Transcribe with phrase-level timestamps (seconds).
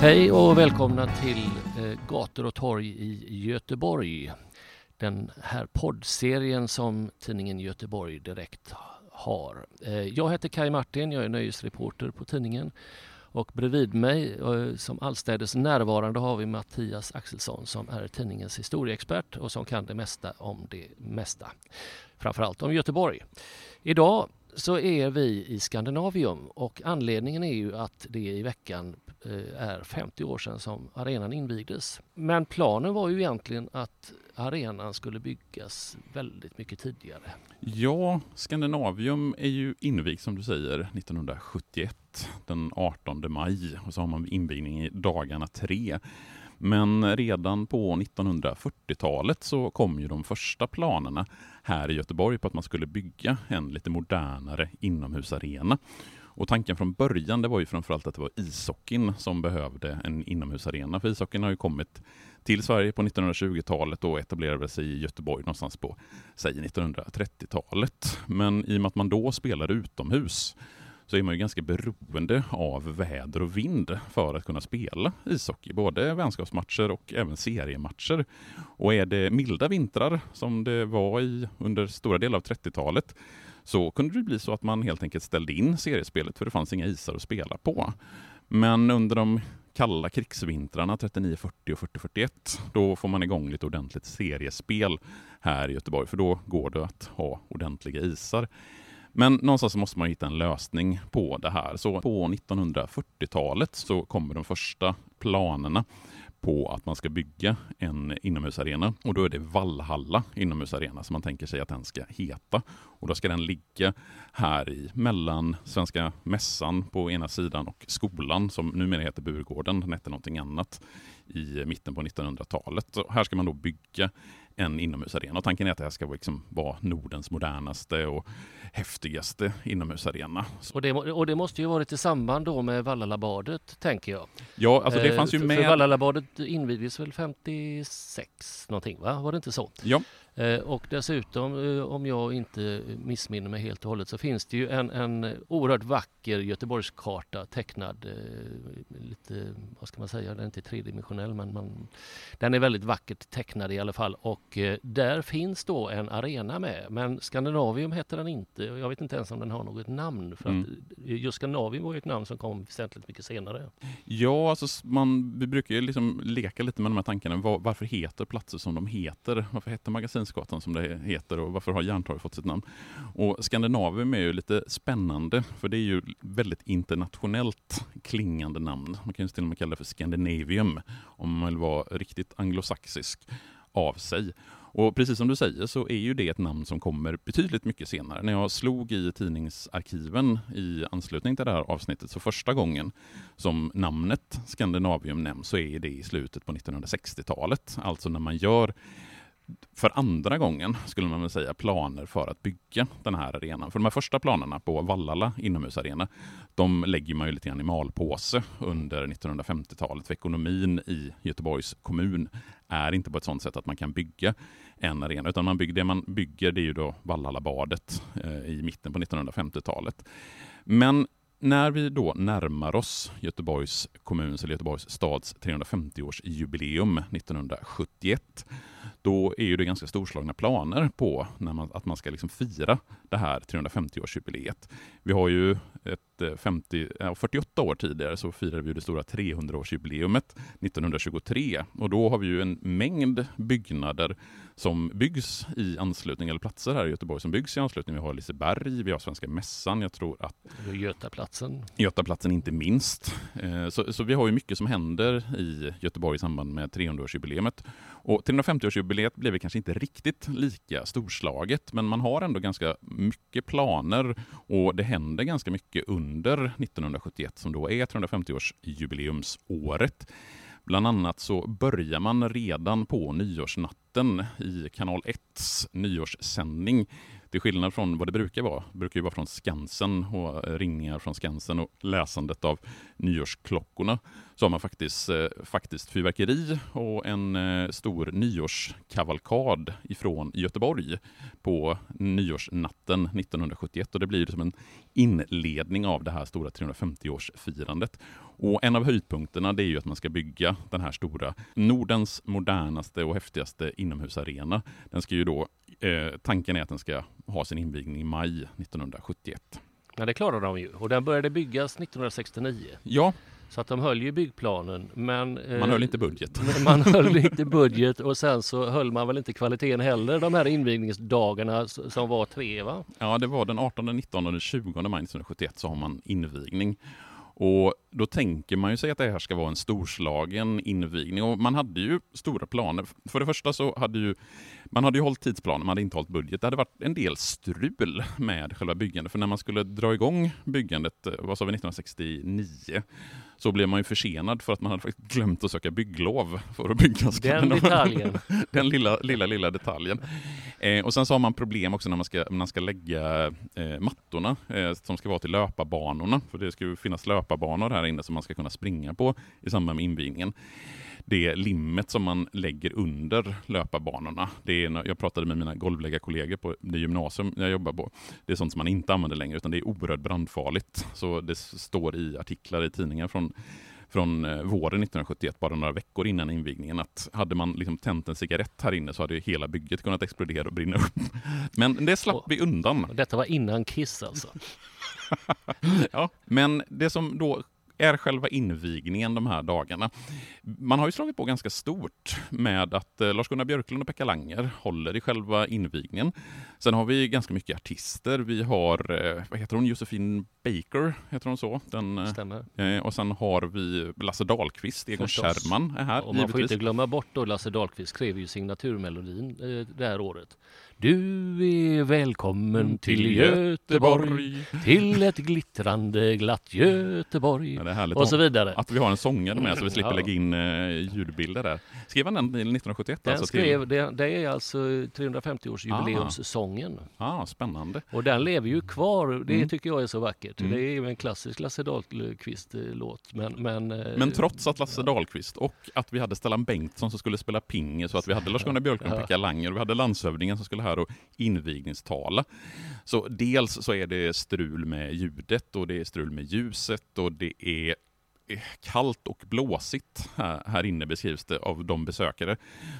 [0.00, 1.44] Hej och välkomna till
[1.78, 4.32] eh, Gator och torg i Göteborg.
[4.96, 8.74] Den här poddserien som tidningen Göteborg Direkt
[9.10, 9.66] har.
[9.82, 12.72] Eh, jag heter Kai Martin, jag är nöjesreporter på tidningen.
[13.10, 19.36] Och bredvid mig eh, som allstädes närvarande har vi Mattias Axelsson som är tidningens historieexpert
[19.36, 21.52] och som kan det mesta om det mesta.
[22.18, 23.20] Framförallt om Göteborg.
[23.82, 29.62] Idag så är vi i Skandinavium och anledningen är ju att det i veckan Eh,
[29.62, 32.00] är 50 år sedan som arenan invigdes.
[32.14, 37.22] Men planen var ju egentligen att arenan skulle byggas väldigt mycket tidigare.
[37.60, 44.08] Ja, Skandinavium är ju invigt som du säger 1971 den 18 maj och så har
[44.08, 45.98] man invigning i dagarna tre.
[46.58, 51.26] Men redan på 1940-talet så kom ju de första planerna
[51.62, 55.78] här i Göteborg på att man skulle bygga en lite modernare inomhusarena.
[56.38, 60.24] Och tanken från början det var ju framförallt att det var ishockeyn som behövde en
[60.24, 61.00] inomhusarena.
[61.00, 62.02] För ishockeyn har ju kommit
[62.42, 65.96] till Sverige på 1920-talet och etablerade sig i Göteborg någonstans på,
[66.34, 68.18] säg 1930-talet.
[68.26, 70.56] Men i och med att man då spelade utomhus
[71.06, 75.72] så är man ju ganska beroende av väder och vind för att kunna spela ishockey.
[75.72, 78.24] Både vänskapsmatcher och även seriematcher.
[78.76, 83.14] Och är det milda vintrar som det var i under stora delar av 30-talet
[83.68, 86.72] så kunde det bli så att man helt enkelt ställde in seriespelet för det fanns
[86.72, 87.92] inga isar att spela på.
[88.48, 89.40] Men under de
[89.74, 94.98] kalla krigsvintrarna 39-40 och 40-41, då får man igång lite ordentligt seriespel
[95.40, 98.48] här i Göteborg, för då går det att ha ordentliga isar.
[99.12, 101.76] Men någonstans måste man hitta en lösning på det här.
[101.76, 105.84] Så på 1940-talet så kommer de första planerna
[106.40, 111.22] på att man ska bygga en inomhusarena och då är det Vallhalla inomhusarena som man
[111.22, 112.62] tänker sig att den ska heta.
[112.70, 113.94] Och då ska den ligga
[114.32, 119.92] här i mellan Svenska Mässan på ena sidan och skolan som numera heter Burgården, den
[119.92, 120.80] hette någonting annat
[121.26, 122.98] i mitten på 1900-talet.
[123.10, 124.10] Här ska man då bygga
[124.58, 125.38] en inomhusarena.
[125.38, 128.26] Och tanken är att det här ska liksom vara Nordens modernaste och
[128.72, 130.44] häftigaste inomhusarena.
[130.74, 134.28] Och det, och det måste ju varit i samband då med Vallalabadet, tänker jag.
[134.54, 135.56] Ja, alltså det fanns ju för, med...
[135.56, 139.20] För Vallalabadet invigdes väl 56 någonting, va?
[139.20, 139.70] Var det inte så?
[139.82, 140.02] Ja.
[140.38, 144.56] Eh, och dessutom, eh, om jag inte missminner mig helt och hållet, så finns det
[144.56, 150.44] ju en, en oerhört vacker Göteborgskarta tecknad, eh, lite, vad ska man säga, den är
[150.44, 151.88] inte tredimensionell, men man,
[152.38, 154.14] den är väldigt vackert tecknad i alla fall.
[154.14, 158.64] Och där finns då en arena med, men Skandinavium heter den inte.
[158.64, 160.62] Jag vet inte ens om den har något namn, för mm.
[160.62, 163.70] att just Skandinavium var ju ett namn som kom väsentligt mycket senare.
[164.04, 167.36] Ja, alltså man, vi brukar ju liksom leka lite med de här tankarna.
[167.36, 169.46] Var, varför heter platser som de heter?
[169.52, 172.62] Varför heter magasin Kungsgatan som det heter och varför har Järntorget fått sitt namn?
[173.14, 178.96] Och Skandinavium är ju lite spännande för det är ju väldigt internationellt klingande namn.
[179.04, 182.34] Man kan ju till och med kalla det för Scandinavium om man vill vara riktigt
[182.36, 183.28] anglosaxisk
[183.72, 184.32] av sig.
[184.72, 187.88] Och precis som du säger så är ju det ett namn som kommer betydligt mycket
[187.88, 188.22] senare.
[188.22, 192.92] När jag slog i tidningsarkiven i anslutning till det här avsnittet så första gången
[193.36, 197.78] som namnet Skandinavium nämns så är det i slutet på 1960-talet.
[197.82, 198.74] Alltså när man gör
[199.76, 203.70] för andra gången, skulle man väl säga, planer för att bygga den här arenan.
[203.70, 206.08] För de här första planerna på Vallala inomhusarena,
[206.54, 210.06] de lägger man ju lite grann i malpåse under 1950-talet.
[210.06, 212.28] För ekonomin i Göteborgs kommun
[212.68, 214.34] är inte på ett sådant sätt att man kan bygga
[214.76, 218.62] en arena, utan man bygger, det man bygger det är ju då Vallalabadet eh, i
[218.62, 220.04] mitten på 1950-talet.
[220.64, 221.06] Men
[221.38, 228.46] när vi då närmar oss Göteborgs kommuns eller Göteborgs stads 350-årsjubileum 1971
[229.02, 232.78] då är ju det ganska storslagna planer på när man, att man ska liksom fira
[233.02, 234.68] det här 350-årsjubileet.
[235.02, 235.52] Vi har ju
[235.84, 241.90] ett att 50, eh, 48 år tidigare så firade vi det stora 300-årsjubileumet 1923 och
[241.90, 244.16] då har vi ju en mängd byggnader
[244.58, 247.96] som byggs i anslutning, eller platser här i Göteborg som byggs i anslutning.
[247.96, 250.34] Vi har Liseberg, vi har Svenska Mässan, jag tror att
[250.72, 251.64] Götaplatsen.
[251.76, 253.14] Götaplatsen inte minst.
[253.34, 257.64] Eh, så, så, vi har ju mycket som händer i Göteborg i samband med 300-årsjubileet.
[257.88, 264.14] Och 350-årsjubileet blev kanske inte riktigt lika storslaget, men man har ändå ganska mycket planer
[264.30, 270.06] och det händer ganska mycket under under 1971 som då är 350-årsjubileumsåret.
[270.64, 276.86] Bland annat så börjar man redan på nyårsnatten i kanal 1s nyårssändning
[277.30, 280.58] till skillnad från vad det brukar vara, det brukar ju vara från Skansen och eh,
[280.58, 282.58] ringningar från Skansen och läsandet av
[282.96, 283.98] nyårsklockorna,
[284.36, 290.98] så har man faktiskt, eh, faktiskt fyrverkeri och en eh, stor nyårskavalkad ifrån Göteborg
[291.42, 294.52] på nyårsnatten 1971 och det blir som en
[294.94, 297.98] inledning av det här stora 350-årsfirandet.
[298.38, 302.22] Och en av höjdpunkterna det är ju att man ska bygga den här stora Nordens
[302.24, 304.62] modernaste och häftigaste inomhusarena.
[304.90, 305.48] Den ska ju då,
[305.80, 309.60] eh, tanken är att den ska ha sin invigning i maj 1971.
[309.96, 312.54] Ja, det klarade de ju och den började byggas 1969.
[312.82, 313.12] Ja,
[313.50, 316.40] så att de höll ju byggplanen men eh, Man höll inte budget.
[316.64, 320.46] Man höll inte budget och sen så höll man väl inte kvaliteten heller de här
[320.46, 322.84] invigningsdagarna som var tre va?
[322.98, 326.76] Ja det var den 18, 19 och den 20 maj 1971 så har man invigning.
[327.40, 331.38] Och då tänker man ju sig att det här ska vara en storslagen invigning och
[331.38, 332.86] man hade ju stora planer.
[333.08, 334.14] För det första så hade ju
[334.64, 336.40] man hade ju hållit tidsplanen, man hade inte hållit budget.
[336.40, 340.30] Det hade varit en del strul med själva byggandet, för när man skulle dra igång
[340.44, 342.82] byggandet, eh, vad sa vi, 1969,
[343.38, 346.70] så blev man ju försenad för att man hade faktiskt glömt att söka bygglov för
[346.70, 348.18] att bygga Den detaljen.
[348.50, 350.00] Den lilla, lilla, lilla detaljen.
[350.58, 353.26] Eh, och sen så har man problem också när man ska, när man ska lägga
[353.54, 357.86] eh, mattorna eh, som ska vara till löparbanorna, för det ska ju finnas löparbanor här
[357.86, 360.32] inne som man ska kunna springa på i samband med invigningen
[361.08, 364.30] det limmet som man lägger under löparbanorna.
[364.42, 367.90] Det är, jag pratade med mina golvläggarkollegor på det gymnasium jag jobbar på.
[368.26, 370.86] Det är sånt som man inte använder längre, utan det är oerhört brandfarligt.
[370.94, 373.32] Så det står i artiklar i tidningar från
[373.90, 378.14] från eh, våren 1971, bara några veckor innan invigningen, att hade man liksom tänt en
[378.14, 380.92] cigarett här inne så hade hela bygget kunnat explodera och brinna upp.
[381.56, 382.86] Men det slapp vi undan.
[382.94, 384.28] Detta var innan Kiss alltså?
[385.92, 387.42] ja, men det som då
[387.78, 389.90] är själva invigningen de här dagarna.
[390.42, 394.50] Man har ju slagit på ganska stort med att eh, Lars-Gunnar Björklund och Pekka Langer
[394.60, 396.12] håller i själva invigningen.
[396.58, 398.18] Sen har vi ganska mycket artister.
[398.18, 401.60] Vi har, eh, vad heter hon, Josefin Baker, heter hon så?
[401.64, 402.44] Den, eh, Stämmer.
[402.82, 406.00] Och sen har vi Lasse Dahlqvist, Egon Scherman är här.
[406.00, 406.32] Och man givetvis.
[406.32, 409.36] får inte glömma bort då Lasse Dahlqvist skrev ju signaturmelodin
[409.76, 410.36] det här året.
[410.80, 418.54] Du är välkommen mm, till Göteborg, till ett glittrande glatt Göteborg ja, och så vidare.
[418.56, 419.96] Att vi har en sångare med så vi slipper ja.
[419.96, 421.60] lägga in eh, ljudbilder där.
[421.86, 423.00] Skrev han den 1971?
[423.02, 423.68] Den alltså skrev, till...
[423.68, 426.78] det, det, är alltså 350-årsjubileumssången.
[426.96, 427.22] Ah.
[427.22, 427.82] ah, spännande.
[427.92, 429.24] Och den lever ju kvar.
[429.26, 429.48] Det mm.
[429.48, 430.40] tycker jag är så vackert.
[430.40, 430.52] Mm.
[430.52, 433.14] Det är ju en klassisk Lasse Dahlqvist-låt.
[433.14, 436.98] Men, men, eh, men trots att Lasse Dahlqvist och att vi hade Stellan Bengtsson som
[436.98, 439.74] skulle spela pingis så att vi hade Lars-Gunnar Björklund och Pekka Langer och vi hade
[439.74, 442.24] landshövdingen som skulle här och invigningstala.
[442.84, 447.12] Så dels så är det strul med ljudet och det är strul med ljuset och
[447.12, 447.74] det är
[448.28, 452.36] eh, kallt och blåsigt här, här inne beskrivs det av de besökare.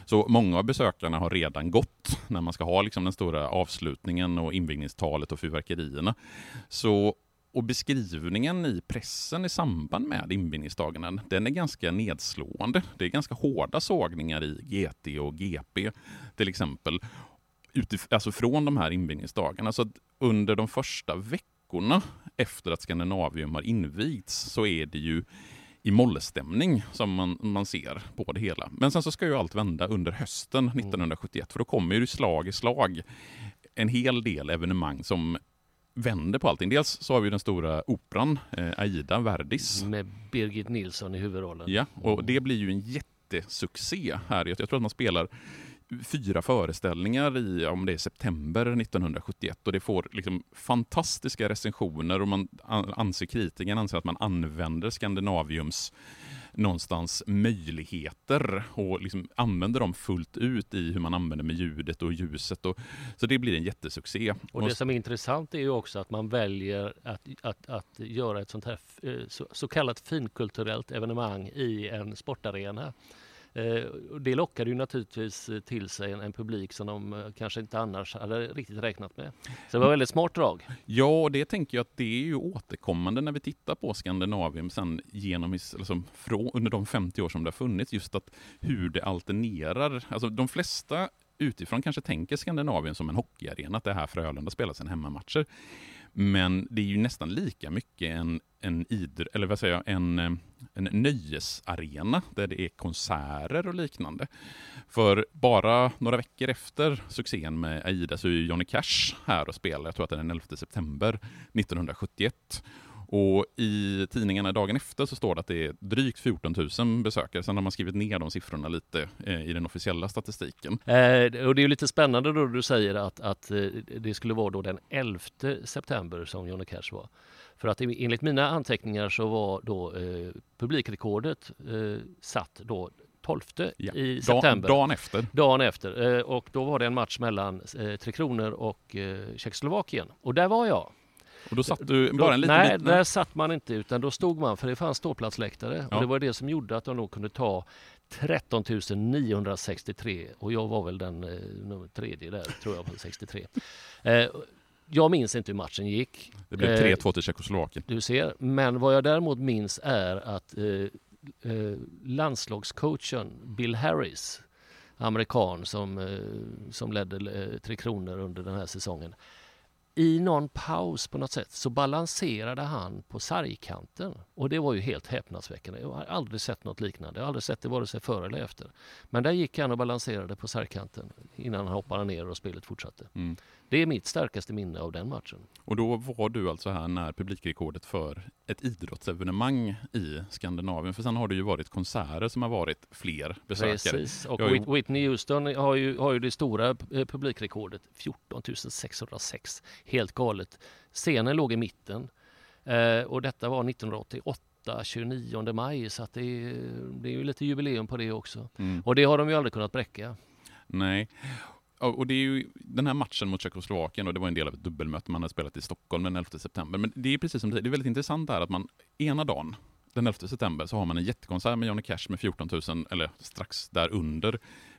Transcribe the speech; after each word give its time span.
Så 0.06 0.26
många 0.28 0.58
av 0.58 0.64
besökarna 0.64 1.18
har 1.18 1.30
redan 1.30 1.70
gått 1.70 2.18
när 2.26 2.40
man 2.40 2.52
ska 2.52 2.64
ha 2.64 2.82
liksom 2.82 3.04
den 3.04 3.12
stora 3.12 3.48
avslutningen 3.48 4.38
och 4.38 4.52
invigningstalet 4.54 5.32
och 5.32 5.40
fyrverkerierna. 5.40 6.14
Så 6.68 7.14
och 7.52 7.64
beskrivningen 7.64 8.66
i 8.66 8.80
pressen 8.88 9.44
i 9.44 9.48
samband 9.48 10.08
med 10.08 10.32
invigningsdagarna, 10.32 11.22
den 11.28 11.46
är 11.46 11.50
ganska 11.50 11.90
nedslående. 11.90 12.82
Det 12.98 13.04
är 13.04 13.08
ganska 13.08 13.34
hårda 13.34 13.80
sågningar 13.80 14.44
i 14.44 14.60
GT 14.62 15.20
och 15.20 15.36
GP 15.38 15.90
till 16.36 16.48
exempel 16.48 17.00
utif- 17.78 18.06
alltså 18.10 18.32
från 18.32 18.64
de 18.64 18.76
här 18.76 18.90
invigningsdagarna. 18.90 19.72
Så 19.72 19.86
under 20.18 20.56
de 20.56 20.68
första 20.68 21.16
veckorna 21.16 22.02
efter 22.36 22.70
att 22.70 22.82
Skandinavium 22.82 23.54
har 23.54 23.62
invigts 23.62 24.34
så 24.34 24.66
är 24.66 24.86
det 24.86 24.98
ju 24.98 25.24
i 25.82 25.90
mollstämning 25.90 26.82
som 26.92 27.14
man, 27.14 27.38
man 27.40 27.66
ser 27.66 28.02
på 28.16 28.32
det 28.32 28.40
hela. 28.40 28.68
Men 28.72 28.90
sen 28.90 29.02
så 29.02 29.12
ska 29.12 29.26
ju 29.26 29.34
allt 29.34 29.54
vända 29.54 29.86
under 29.86 30.12
hösten 30.12 30.68
1971 30.68 31.34
mm. 31.34 31.46
för 31.52 31.58
då 31.58 31.64
kommer 31.64 31.94
ju 31.94 32.06
slag 32.06 32.48
i 32.48 32.52
slag 32.52 33.00
en 33.74 33.88
hel 33.88 34.22
del 34.22 34.50
evenemang 34.50 35.04
som 35.04 35.38
vänder 35.94 36.38
på 36.38 36.48
allting. 36.48 36.68
Dels 36.68 36.88
så 36.88 37.14
har 37.14 37.20
vi 37.20 37.30
den 37.30 37.38
stora 37.38 37.90
operan 37.90 38.38
eh, 38.50 38.70
Aida 38.76 39.20
Verdis. 39.20 39.84
Med 39.84 40.06
Birgit 40.32 40.68
Nilsson 40.68 41.14
i 41.14 41.18
huvudrollen. 41.18 41.72
Ja, 41.72 41.86
och 41.94 42.24
det 42.24 42.40
blir 42.40 42.56
ju 42.56 42.70
en 42.70 42.80
jättesuccé 42.80 44.18
här. 44.28 44.46
Jag 44.46 44.56
tror 44.58 44.74
att 44.74 44.82
man 44.82 44.90
spelar 44.90 45.28
fyra 46.04 46.42
föreställningar 46.42 47.38
i 47.38 47.66
om 47.66 47.86
det 47.86 47.92
är 47.92 47.98
september 47.98 48.80
1971 48.80 49.58
och 49.64 49.72
det 49.72 49.80
får 49.80 50.08
liksom 50.12 50.42
fantastiska 50.52 51.48
recensioner 51.48 52.22
och 52.22 52.28
man 52.28 52.48
anser 52.96 53.26
kritikerna 53.26 53.80
anser 53.80 53.98
att 53.98 54.04
man 54.04 54.16
använder 54.20 54.90
Skandinaviums 54.90 55.92
någonstans 56.52 57.22
möjligheter 57.26 58.62
och 58.72 59.00
liksom 59.00 59.28
använder 59.34 59.80
dem 59.80 59.94
fullt 59.94 60.36
ut 60.36 60.74
i 60.74 60.92
hur 60.92 61.00
man 61.00 61.14
använder 61.14 61.44
med 61.44 61.56
ljudet 61.56 62.02
och 62.02 62.12
ljuset. 62.12 62.66
Och, 62.66 62.78
så 63.16 63.26
det 63.26 63.38
blir 63.38 63.56
en 63.56 63.62
jättesuccé. 63.62 64.34
Och 64.52 64.62
det 64.62 64.74
som 64.74 64.90
är 64.90 64.94
intressant 64.94 65.54
är 65.54 65.58
ju 65.58 65.70
också 65.70 65.98
att 65.98 66.10
man 66.10 66.28
väljer 66.28 66.94
att, 67.04 67.28
att, 67.42 67.68
att 67.68 67.98
göra 67.98 68.40
ett 68.40 68.50
sånt 68.50 68.64
här 68.64 68.78
eh, 69.02 69.12
så, 69.28 69.48
så 69.52 69.68
kallat 69.68 70.00
finkulturellt 70.00 70.90
evenemang 70.90 71.48
i 71.48 71.88
en 71.88 72.16
sportarena 72.16 72.92
Eh, 73.58 73.84
det 74.20 74.34
lockade 74.34 74.70
ju 74.70 74.76
naturligtvis 74.76 75.50
till 75.64 75.88
sig 75.88 76.12
en, 76.12 76.20
en, 76.20 76.32
publik 76.32 76.72
som 76.72 76.86
de 76.86 77.12
eh, 77.12 77.32
kanske 77.36 77.60
inte 77.60 77.78
annars 77.78 78.14
hade 78.14 78.46
riktigt 78.46 78.78
räknat 78.78 79.16
med. 79.16 79.32
Så 79.44 79.76
det 79.76 79.78
var 79.78 79.90
väldigt 79.90 80.08
smart 80.08 80.34
drag. 80.34 80.66
Ja, 80.84 81.22
och 81.22 81.32
det 81.32 81.44
tänker 81.44 81.78
jag 81.78 81.84
att 81.84 81.96
det 81.96 82.04
är 82.04 82.24
ju 82.24 82.34
återkommande 82.34 83.20
när 83.20 83.32
vi 83.32 83.40
tittar 83.40 83.74
på 83.74 83.94
Skandinavien 83.94 84.70
sen 84.70 85.00
genom, 85.06 85.52
liksom, 85.52 86.04
från, 86.14 86.50
under 86.54 86.70
de 86.70 86.86
50 86.86 87.22
år 87.22 87.28
som 87.28 87.44
det 87.44 87.48
har 87.48 87.52
funnits, 87.52 87.92
just 87.92 88.14
att 88.14 88.30
hur 88.60 88.88
det 88.88 89.02
alternerar. 89.02 90.04
Alltså 90.08 90.28
de 90.28 90.48
flesta 90.48 91.08
utifrån 91.38 91.82
kanske 91.82 92.02
tänker 92.02 92.36
Skandinavien 92.36 92.94
som 92.94 93.08
en 93.08 93.16
hockeyarena, 93.16 93.78
att 93.78 93.84
det 93.84 93.90
är 93.90 93.94
här 93.94 94.06
Frölunda 94.06 94.50
spelar 94.50 94.72
sina 94.72 94.90
hemmamatcher. 94.90 95.46
Men 96.20 96.68
det 96.70 96.82
är 96.82 96.86
ju 96.86 96.96
nästan 96.96 97.34
lika 97.34 97.70
mycket 97.70 98.16
en, 98.16 98.40
en, 98.60 98.86
idr 98.88 99.28
eller 99.32 99.46
vad 99.46 99.58
säger 99.58 99.74
jag, 99.74 99.82
en, 99.86 100.18
eh, 100.18 100.30
en 100.74 100.88
nöjesarena 100.92 102.22
där 102.34 102.46
det 102.46 102.60
är 102.60 102.68
konserter 102.68 103.68
och 103.68 103.74
liknande. 103.74 104.26
För 104.88 105.26
bara 105.32 105.92
några 105.98 106.16
veckor 106.16 106.48
efter 106.48 107.02
succén 107.08 107.60
med 107.60 107.86
Aida 107.86 108.16
så 108.16 108.28
är 108.28 108.32
Johnny 108.32 108.64
Cash 108.64 109.14
här 109.24 109.48
och 109.48 109.54
spelar, 109.54 109.84
jag 109.84 109.94
tror 109.94 110.04
att 110.04 110.10
det 110.10 110.16
är 110.16 110.18
den 110.18 110.30
11 110.30 110.56
september 110.56 111.18
1971. 111.52 112.62
Och 113.10 113.46
i 113.56 114.06
tidningarna 114.10 114.52
dagen 114.52 114.76
efter 114.76 115.06
så 115.06 115.16
står 115.16 115.34
det 115.34 115.40
att 115.40 115.46
det 115.46 115.66
är 115.66 115.74
drygt 115.80 116.18
14 116.18 116.54
000 116.78 117.02
besökare. 117.02 117.42
Sen 117.42 117.56
har 117.56 117.62
man 117.62 117.72
skrivit 117.72 117.94
ner 117.94 118.18
de 118.18 118.30
siffrorna 118.30 118.68
lite 118.68 119.08
eh, 119.26 119.42
i 119.42 119.52
den 119.52 119.66
officiella 119.66 120.08
statistiken. 120.08 120.78
Eh, 120.84 121.46
och 121.46 121.54
det 121.54 121.62
är 121.62 121.68
lite 121.68 121.88
spännande 121.88 122.32
då 122.32 122.46
du 122.46 122.62
säger 122.62 122.94
att, 122.94 123.20
att 123.20 123.50
eh, 123.50 123.66
det 123.98 124.14
skulle 124.14 124.34
vara 124.34 124.50
då 124.50 124.62
den 124.62 124.78
11 124.88 125.20
september 125.64 126.24
som 126.24 126.48
Johnny 126.48 126.64
Cash 126.64 126.92
var. 126.92 127.08
För 127.56 127.68
att 127.68 127.80
enligt 127.80 128.22
mina 128.22 128.48
anteckningar 128.48 129.08
så 129.08 129.28
var 129.28 129.60
då 129.62 129.96
eh, 129.96 130.32
publikrekordet 130.58 131.50
eh, 131.68 132.00
satt 132.20 132.60
då 132.64 132.90
12 133.22 133.40
ja. 133.76 133.92
i 133.92 134.22
september. 134.22 134.68
Dagen 134.68 134.90
efter. 134.90 135.26
Dagen 135.32 135.60
efter. 135.60 136.16
Eh, 136.16 136.20
och 136.20 136.48
då 136.52 136.64
var 136.64 136.78
det 136.78 136.86
en 136.86 136.94
match 136.94 137.18
mellan 137.18 137.62
eh, 137.78 137.96
Tre 137.96 138.12
Kronor 138.12 138.50
och 138.50 138.96
Tjeckoslovakien. 139.36 140.08
Och 140.20 140.34
där 140.34 140.48
var 140.48 140.66
jag. 140.66 140.92
Och 141.50 141.56
då 141.56 141.62
satt 141.62 141.86
du 141.86 142.12
bara 142.12 142.34
en 142.34 142.40
liten 142.40 142.56
Nej, 142.56 142.78
bit? 142.78 142.86
där 142.86 143.04
satt 143.04 143.34
man 143.34 143.52
inte 143.52 143.74
utan 143.74 144.00
då 144.00 144.10
stod 144.10 144.38
man 144.38 144.56
för 144.56 144.68
det 144.68 144.76
fanns 144.76 144.98
ståplatsläktare 144.98 145.86
ja. 145.90 145.96
och 145.96 146.02
det 146.02 146.06
var 146.06 146.18
det 146.18 146.34
som 146.34 146.48
gjorde 146.48 146.76
att 146.76 146.84
de 146.84 146.96
då 146.96 147.08
kunde 147.08 147.28
ta 147.28 147.64
13 148.08 148.64
963 148.96 150.28
och 150.38 150.52
jag 150.52 150.68
var 150.68 150.84
väl 150.84 150.98
den 150.98 151.24
eh, 151.24 151.88
tredje 151.94 152.30
där 152.30 152.44
tror 152.62 152.76
jag 152.76 152.84
på 152.86 152.92
63. 152.98 153.46
Eh, 154.02 154.26
jag 154.90 155.10
minns 155.10 155.34
inte 155.34 155.52
hur 155.52 155.56
matchen 155.56 155.86
gick. 155.86 156.32
Det 156.48 156.56
blev 156.56 156.68
3-2 156.68 157.06
eh, 157.06 157.12
till 157.12 157.22
Tjeckoslovakien. 157.22 157.84
Du 157.86 158.00
ser, 158.00 158.34
men 158.38 158.80
vad 158.80 158.94
jag 158.94 159.04
däremot 159.04 159.38
minns 159.38 159.80
är 159.82 160.16
att 160.16 160.58
eh, 160.58 160.64
eh, 161.52 161.78
landslagscoachen 162.04 163.32
Bill 163.44 163.74
Harris, 163.74 164.42
amerikan 164.96 165.66
som, 165.66 165.98
eh, 165.98 166.72
som 166.72 166.92
ledde 166.92 167.58
Tre 167.58 167.76
Kronor 167.76 168.18
under 168.18 168.42
den 168.42 168.54
här 168.54 168.66
säsongen 168.66 169.14
i 169.98 170.20
någon 170.20 170.48
paus 170.48 171.08
på 171.08 171.18
något 171.18 171.32
sätt 171.32 171.52
så 171.52 171.70
balanserade 171.70 172.62
han 172.62 173.02
på 173.08 173.20
sargkanten. 173.20 174.14
Och 174.34 174.48
det 174.48 174.58
var 174.58 174.74
ju 174.74 174.80
helt 174.80 175.06
häpnadsväckande. 175.06 175.80
Jag 175.80 175.90
har 175.90 176.04
aldrig 176.04 176.40
sett 176.40 176.64
något 176.64 176.80
liknande. 176.80 177.20
Jag 177.20 177.24
har 177.24 177.28
aldrig 177.28 177.42
sett 177.42 177.60
det 177.60 177.68
vare 177.68 177.86
sig 177.86 178.00
före 178.00 178.26
eller 178.26 178.38
efter. 178.38 178.70
Men 179.04 179.22
där 179.22 179.32
gick 179.32 179.58
han 179.58 179.70
och 179.70 179.78
balanserade 179.78 180.36
på 180.36 180.48
sargkanten 180.48 181.12
innan 181.36 181.66
han 181.66 181.74
hoppade 181.74 182.04
ner 182.04 182.28
och 182.28 182.36
spelet 182.36 182.66
fortsatte. 182.66 183.08
Mm. 183.14 183.36
Det 183.68 183.82
är 183.82 183.86
mitt 183.86 184.06
starkaste 184.06 184.52
minne 184.52 184.80
av 184.80 184.92
den 184.92 185.08
matchen. 185.08 185.38
Och 185.64 185.76
då 185.76 185.96
var 185.96 186.28
du 186.28 186.50
alltså 186.50 186.70
här 186.70 186.88
när 186.88 187.12
publikrekordet 187.12 187.84
för 187.84 188.30
ett 188.46 188.64
idrottsevenemang 188.64 189.68
i 189.92 190.20
Skandinavien. 190.30 190.94
För 190.94 191.02
sen 191.02 191.16
har 191.16 191.28
det 191.28 191.34
ju 191.34 191.42
varit 191.42 191.68
konserter 191.68 192.28
som 192.28 192.42
har 192.42 192.48
varit 192.48 192.86
fler 192.90 193.36
besökare. 193.46 193.72
Precis, 193.72 194.26
och 194.26 194.40
ju... 194.40 194.72
Whitney 194.72 195.08
Houston 195.08 195.46
har 195.46 195.74
ju, 195.74 195.98
har 195.98 196.12
ju 196.12 196.18
det 196.18 196.30
stora 196.30 196.74
publikrekordet, 196.74 197.82
14 197.94 198.42
606. 198.56 199.62
Helt 199.88 200.12
galet. 200.12 200.58
Scenen 200.92 201.36
låg 201.36 201.52
i 201.52 201.56
mitten 201.56 202.08
eh, 202.64 203.02
och 203.02 203.22
detta 203.22 203.48
var 203.48 203.70
1988 203.70 204.84
29 204.84 205.52
maj 205.52 205.90
så 205.90 206.02
att 206.02 206.12
det, 206.12 206.20
är, 206.20 206.54
det 206.90 207.08
är 207.08 207.12
ju 207.12 207.24
lite 207.24 207.44
jubileum 207.44 207.86
på 207.86 207.96
det 207.96 208.12
också. 208.12 208.48
Mm. 208.56 208.82
Och 208.84 208.94
det 208.94 209.04
har 209.04 209.18
de 209.18 209.28
ju 209.28 209.34
aldrig 209.34 209.52
kunnat 209.52 209.72
bräcka. 209.72 210.16
Nej. 210.66 211.08
Och 211.78 212.06
det 212.06 212.14
är 212.14 212.18
ju 212.18 212.50
den 212.54 212.86
här 212.86 212.94
matchen 212.94 213.28
mot 213.28 213.42
Tjeckoslovakien 213.42 214.06
och 214.06 214.14
det 214.14 214.20
var 214.20 214.28
en 214.28 214.34
del 214.34 214.48
av 214.48 214.54
ett 214.54 214.64
dubbelmöte 214.64 215.10
man 215.10 215.22
hade 215.22 215.30
spelat 215.30 215.56
i 215.56 215.60
Stockholm 215.60 216.04
den 216.04 216.16
11 216.16 216.38
september. 216.38 216.78
Men 216.78 216.92
det 216.94 217.14
är 217.14 217.18
precis 217.18 217.40
som 217.40 217.50
du 217.50 217.54
säger, 217.54 217.62
det 217.62 217.68
är 217.68 217.70
väldigt 217.70 217.86
intressant 217.86 218.30
här 218.30 218.40
att 218.40 218.48
man 218.48 218.68
ena 218.98 219.24
dagen, 219.24 219.56
den 219.92 220.06
11 220.06 220.28
september, 220.28 220.66
så 220.66 220.76
har 220.76 220.86
man 220.86 220.98
en 220.98 221.04
jättekonsert 221.04 221.58
med 221.58 221.66
Johnny 221.66 221.82
Cash 221.82 222.06
med 222.08 222.20
14 222.20 222.48
000, 222.68 222.86
eller 222.90 223.10
strax 223.18 223.68
därunder, 223.68 224.38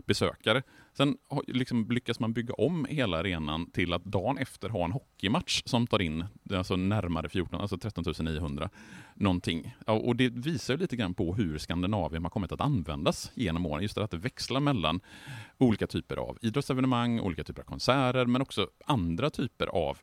besökare. 0.09 0.63
Sen 0.93 1.17
liksom 1.47 1.87
lyckas 1.89 2.19
man 2.19 2.33
bygga 2.33 2.53
om 2.53 2.85
hela 2.89 3.17
arenan 3.17 3.71
till 3.71 3.93
att 3.93 4.03
dagen 4.03 4.37
efter 4.37 4.69
ha 4.69 4.85
en 4.85 4.91
hockeymatch 4.91 5.61
som 5.65 5.87
tar 5.87 6.01
in 6.01 6.25
alltså 6.53 6.75
närmare 6.75 7.29
14, 7.29 7.61
alltså 7.61 7.77
13 7.77 8.03
900 8.19 8.69
någonting. 9.13 9.75
Och 9.85 10.15
det 10.15 10.29
visar 10.29 10.77
lite 10.77 10.95
grann 10.95 11.13
på 11.13 11.35
hur 11.35 11.57
Skandinavien 11.57 12.23
har 12.23 12.29
kommit 12.29 12.51
att 12.51 12.61
användas 12.61 13.31
genom 13.35 13.65
åren. 13.65 13.81
Just 13.81 13.95
det 13.95 14.03
att 14.03 14.11
det 14.11 14.17
växlar 14.17 14.59
mellan 14.59 14.99
olika 15.57 15.87
typer 15.87 16.17
av 16.17 16.37
idrottsevenemang, 16.41 17.19
olika 17.19 17.43
typer 17.43 17.61
av 17.61 17.65
konserter, 17.65 18.25
men 18.25 18.41
också 18.41 18.67
andra 18.85 19.29
typer 19.29 19.67
av 19.67 19.97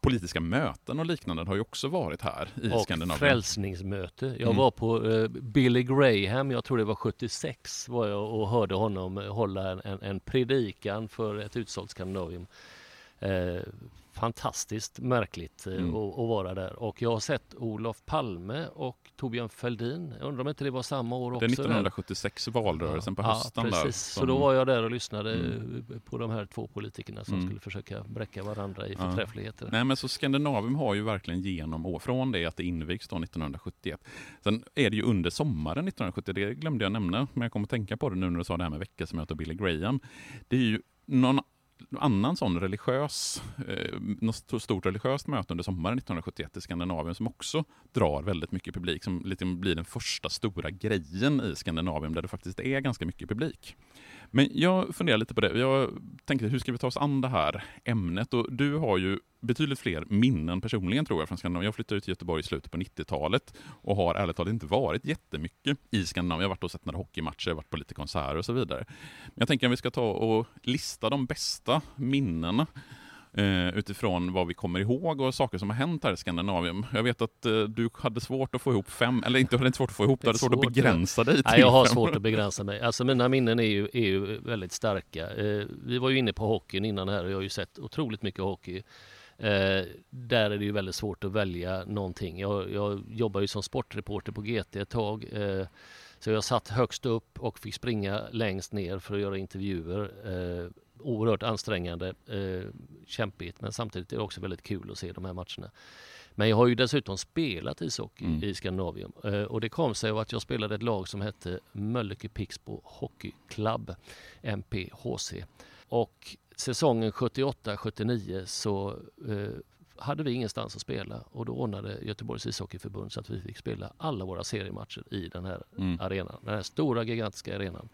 politiska 0.00 0.40
möten 0.40 1.00
och 1.00 1.06
liknande 1.06 1.44
har 1.44 1.54
ju 1.54 1.60
också 1.60 1.88
varit 1.88 2.22
här 2.22 2.48
i 2.62 2.72
och 2.72 2.80
Skandinavien. 2.80 3.10
Och 3.10 3.18
frälsningsmöte. 3.18 4.26
Jag 4.26 4.40
mm. 4.40 4.56
var 4.56 4.70
på 4.70 5.10
eh, 5.10 5.28
Billy 5.28 5.82
Graham, 5.82 6.50
jag 6.50 6.64
tror 6.64 6.78
det 6.78 6.84
var 6.84 6.94
76, 6.94 7.88
var 7.88 8.08
jag 8.08 8.32
och 8.32 8.48
hörde 8.48 8.74
honom 8.74 9.16
hålla 9.16 9.70
en, 9.70 9.80
en, 9.84 10.02
en 10.02 10.20
predikan 10.20 11.08
för 11.08 11.38
ett 11.38 11.56
utsålt 11.56 11.90
Skandinavium. 11.90 12.46
Eh, 13.18 13.62
fantastiskt 14.14 14.98
märkligt 14.98 15.66
eh, 15.66 15.72
mm. 15.72 15.94
att, 15.94 16.12
att, 16.12 16.28
vara 16.28 16.54
där. 16.54 16.78
Och 16.78 17.02
jag 17.02 17.10
har 17.10 17.20
sett 17.20 17.54
Olof 17.54 18.02
Palme 18.04 18.66
och 18.66 19.10
Torbjörn 19.16 19.48
Fälldin. 19.48 20.14
Jag 20.18 20.28
undrar 20.28 20.40
om 20.40 20.48
inte 20.48 20.64
det 20.64 20.70
var 20.70 20.82
samma 20.82 21.16
år 21.16 21.32
också? 21.32 21.40
Det 21.40 21.52
är 21.52 21.52
1976 21.52 22.44
där. 22.44 22.52
valrörelsen 22.52 23.16
på 23.16 23.22
hösten. 23.22 23.64
Ja, 23.64 23.70
precis. 23.70 23.84
Där, 23.84 23.90
som... 23.90 24.20
Så 24.20 24.26
då 24.26 24.38
var 24.38 24.54
jag 24.54 24.66
där 24.66 24.82
och 24.82 24.90
lyssnade 24.90 25.34
mm. 25.34 26.00
på 26.04 26.18
de 26.18 26.30
här 26.30 26.46
två 26.46 26.66
politikerna 26.66 27.24
som 27.24 27.34
mm. 27.34 27.46
skulle 27.46 27.60
försöka 27.60 28.04
bräcka 28.04 28.42
varandra 28.42 28.88
i 28.88 28.96
förträffligheter. 28.96 29.68
Nej 29.72 29.84
men 29.84 29.96
så 29.96 30.08
Skandinavium 30.08 30.74
har 30.74 30.94
ju 30.94 31.02
verkligen 31.02 31.40
genom 31.40 31.86
år, 31.86 31.98
från 31.98 32.32
det 32.32 32.46
att 32.46 32.56
det 32.56 32.64
invigs 32.64 33.08
då 33.08 33.16
1971. 33.16 34.00
Sen 34.40 34.64
är 34.74 34.90
det 34.90 34.96
ju 34.96 35.02
under 35.02 35.30
sommaren 35.30 35.88
1970, 35.88 36.32
det 36.32 36.54
glömde 36.54 36.84
jag 36.84 36.92
nämna, 36.92 37.28
men 37.32 37.42
jag 37.42 37.52
kommer 37.52 37.64
att 37.64 37.70
tänka 37.70 37.96
på 37.96 38.10
det 38.10 38.16
nu 38.16 38.30
när 38.30 38.38
du 38.38 38.44
sa 38.44 38.56
det 38.56 38.62
här 38.62 38.70
med 38.70 38.78
väckelsemöte 38.78 39.32
och 39.32 39.36
Billy 39.36 39.54
Graham. 39.54 40.00
Det 40.48 40.56
är 40.56 40.60
ju 40.60 40.80
någon 41.06 41.40
annan 41.98 42.36
sån 42.36 42.60
religiös, 42.60 43.42
eh, 43.68 44.00
något 44.00 44.62
stort 44.62 44.86
religiöst 44.86 45.26
möte 45.26 45.52
under 45.52 45.64
sommaren 45.64 45.98
1971 45.98 46.56
i 46.56 46.60
Skandinavien 46.60 47.14
som 47.14 47.26
också 47.26 47.64
drar 47.92 48.22
väldigt 48.22 48.52
mycket 48.52 48.74
publik, 48.74 49.04
som 49.04 49.22
liksom 49.24 49.60
blir 49.60 49.74
den 49.74 49.84
första 49.84 50.28
stora 50.28 50.70
grejen 50.70 51.40
i 51.40 51.56
Skandinavien 51.56 52.12
där 52.12 52.22
det 52.22 52.28
faktiskt 52.28 52.60
är 52.60 52.80
ganska 52.80 53.06
mycket 53.06 53.28
publik. 53.28 53.76
Men 54.34 54.48
jag 54.52 54.94
funderar 54.94 55.18
lite 55.18 55.34
på 55.34 55.40
det. 55.40 55.58
Jag 55.58 55.90
tänkte, 56.24 56.46
hur 56.46 56.58
ska 56.58 56.72
vi 56.72 56.78
ta 56.78 56.86
oss 56.86 56.96
an 56.96 57.20
det 57.20 57.28
här 57.28 57.64
ämnet? 57.84 58.34
Och 58.34 58.52
du 58.52 58.76
har 58.76 58.98
ju 58.98 59.18
betydligt 59.40 59.78
fler 59.78 60.04
minnen 60.08 60.60
personligen 60.60 61.04
tror 61.04 61.20
jag 61.20 61.28
från 61.28 61.38
Skandinavien. 61.38 61.66
Jag 61.66 61.74
flyttade 61.74 62.00
till 62.00 62.10
Göteborg 62.10 62.40
i 62.40 62.42
slutet 62.42 62.70
på 62.72 62.78
90-talet 62.78 63.54
och 63.64 63.96
har 63.96 64.14
ärligt 64.14 64.36
talat 64.36 64.52
inte 64.52 64.66
varit 64.66 65.04
jättemycket 65.04 65.78
i 65.90 66.06
Skandinavien. 66.06 66.42
Jag 66.42 66.48
har 66.48 66.56
varit 66.56 66.64
och 66.64 66.70
sett 66.70 66.84
några 66.84 66.98
hockeymatcher, 66.98 67.50
varit 67.50 67.70
på 67.70 67.76
lite 67.76 67.94
konserter 67.94 68.36
och 68.36 68.44
så 68.44 68.52
vidare. 68.52 68.84
Men 69.24 69.34
jag 69.34 69.48
tänker 69.48 69.66
att 69.66 69.72
vi 69.72 69.76
ska 69.76 69.90
ta 69.90 70.10
och 70.10 70.46
lista 70.62 71.10
de 71.10 71.26
bästa 71.26 71.82
minnena 71.96 72.66
eh, 73.34 73.68
utifrån 73.68 74.32
vad 74.32 74.46
vi 74.46 74.54
kommer 74.54 74.80
ihåg 74.80 75.20
och 75.20 75.34
saker 75.34 75.58
som 75.58 75.70
har 75.70 75.76
hänt 75.76 76.04
här 76.04 76.12
i 76.12 76.16
Skandinavien. 76.16 76.86
Jag 76.92 77.02
vet 77.02 77.22
att 77.22 77.46
eh, 77.46 77.62
du 77.62 77.88
hade 77.94 78.20
svårt 78.20 78.54
att 78.54 78.62
få 78.62 78.72
ihop 78.72 78.90
fem, 78.90 79.22
eller 79.26 79.38
inte 79.38 79.56
inte 79.56 79.76
svårt 79.76 79.90
att 79.90 79.96
få 79.96 80.04
ihop, 80.04 80.20
du 80.20 80.28
hade 80.28 80.38
svårt, 80.38 80.52
svårt 80.52 80.66
att 80.66 80.72
begränsa 80.72 81.24
dig. 81.24 81.42
Nej, 81.44 81.60
jag 81.60 81.70
har 81.70 81.84
svårt 81.84 82.16
att 82.16 82.22
begränsa 82.22 82.64
mig. 82.64 82.80
Alltså 82.80 83.04
mina 83.04 83.28
minnen 83.28 83.58
är 83.58 83.64
ju, 83.64 83.88
är 83.92 84.06
ju 84.06 84.38
väldigt 84.38 84.72
starka. 84.72 85.30
Eh, 85.30 85.66
vi 85.86 85.98
var 85.98 86.10
ju 86.10 86.18
inne 86.18 86.32
på 86.32 86.46
hockeyn 86.46 86.84
innan 86.84 87.08
här 87.08 87.24
och 87.24 87.30
jag 87.30 87.36
har 87.36 87.42
ju 87.42 87.48
sett 87.48 87.78
otroligt 87.78 88.22
mycket 88.22 88.40
hockey. 88.40 88.82
Eh, 89.38 89.84
där 90.10 90.50
är 90.50 90.58
det 90.58 90.64
ju 90.64 90.72
väldigt 90.72 90.94
svårt 90.94 91.24
att 91.24 91.32
välja 91.32 91.84
någonting. 91.84 92.40
Jag, 92.40 92.72
jag 92.72 93.02
jobbar 93.08 93.40
ju 93.40 93.46
som 93.46 93.62
sportreporter 93.62 94.32
på 94.32 94.42
GT 94.42 94.76
ett 94.76 94.88
tag. 94.88 95.24
Eh, 95.32 95.66
så 96.18 96.30
jag 96.30 96.44
satt 96.44 96.68
högst 96.68 97.06
upp 97.06 97.40
och 97.40 97.58
fick 97.58 97.74
springa 97.74 98.22
längst 98.30 98.72
ner 98.72 98.98
för 98.98 99.14
att 99.14 99.20
göra 99.20 99.38
intervjuer. 99.38 100.10
Eh, 100.24 100.70
oerhört 101.04 101.42
ansträngande, 101.42 102.14
eh, 102.26 102.70
kämpigt 103.06 103.60
men 103.60 103.72
samtidigt 103.72 104.12
är 104.12 104.16
det 104.16 104.22
också 104.22 104.40
väldigt 104.40 104.62
kul 104.62 104.90
att 104.90 104.98
se 104.98 105.12
de 105.12 105.24
här 105.24 105.32
matcherna. 105.32 105.70
Men 106.34 106.48
jag 106.48 106.56
har 106.56 106.66
ju 106.66 106.74
dessutom 106.74 107.18
spelat 107.18 107.82
ishockey 107.82 108.24
mm. 108.24 108.44
i 108.44 108.54
Skandinavien 108.54 109.12
eh, 109.24 109.42
och 109.42 109.60
det 109.60 109.68
kom 109.68 109.94
sig 109.94 110.10
av 110.10 110.18
att 110.18 110.32
jag 110.32 110.42
spelade 110.42 110.74
ett 110.74 110.82
lag 110.82 111.08
som 111.08 111.20
hette 111.20 111.60
Mölnlycke 111.72 112.28
Pixbo 112.28 112.80
Hockey 112.84 113.32
Club, 113.48 113.94
MPHC. 114.42 115.32
Och 115.88 116.36
säsongen 116.56 117.12
78-79 117.12 118.44
så 118.44 118.98
eh, 119.28 119.48
hade 119.96 120.22
vi 120.22 120.32
ingenstans 120.32 120.74
att 120.74 120.82
spela 120.82 121.20
och 121.32 121.46
då 121.46 121.52
ordnade 121.52 121.98
Göteborgs 122.02 122.46
ishockeyförbund 122.46 123.12
så 123.12 123.20
att 123.20 123.30
vi 123.30 123.40
fick 123.40 123.56
spela 123.56 123.92
alla 123.96 124.24
våra 124.24 124.44
seriematcher 124.44 125.14
i 125.14 125.28
den 125.28 125.44
här 125.44 125.62
Mm. 125.78 126.00
arenan. 126.00 126.40
Den 126.44 126.54
här 126.54 126.62
stora 126.62 127.02
gigantiska 127.02 127.56
arenan. 127.56 127.88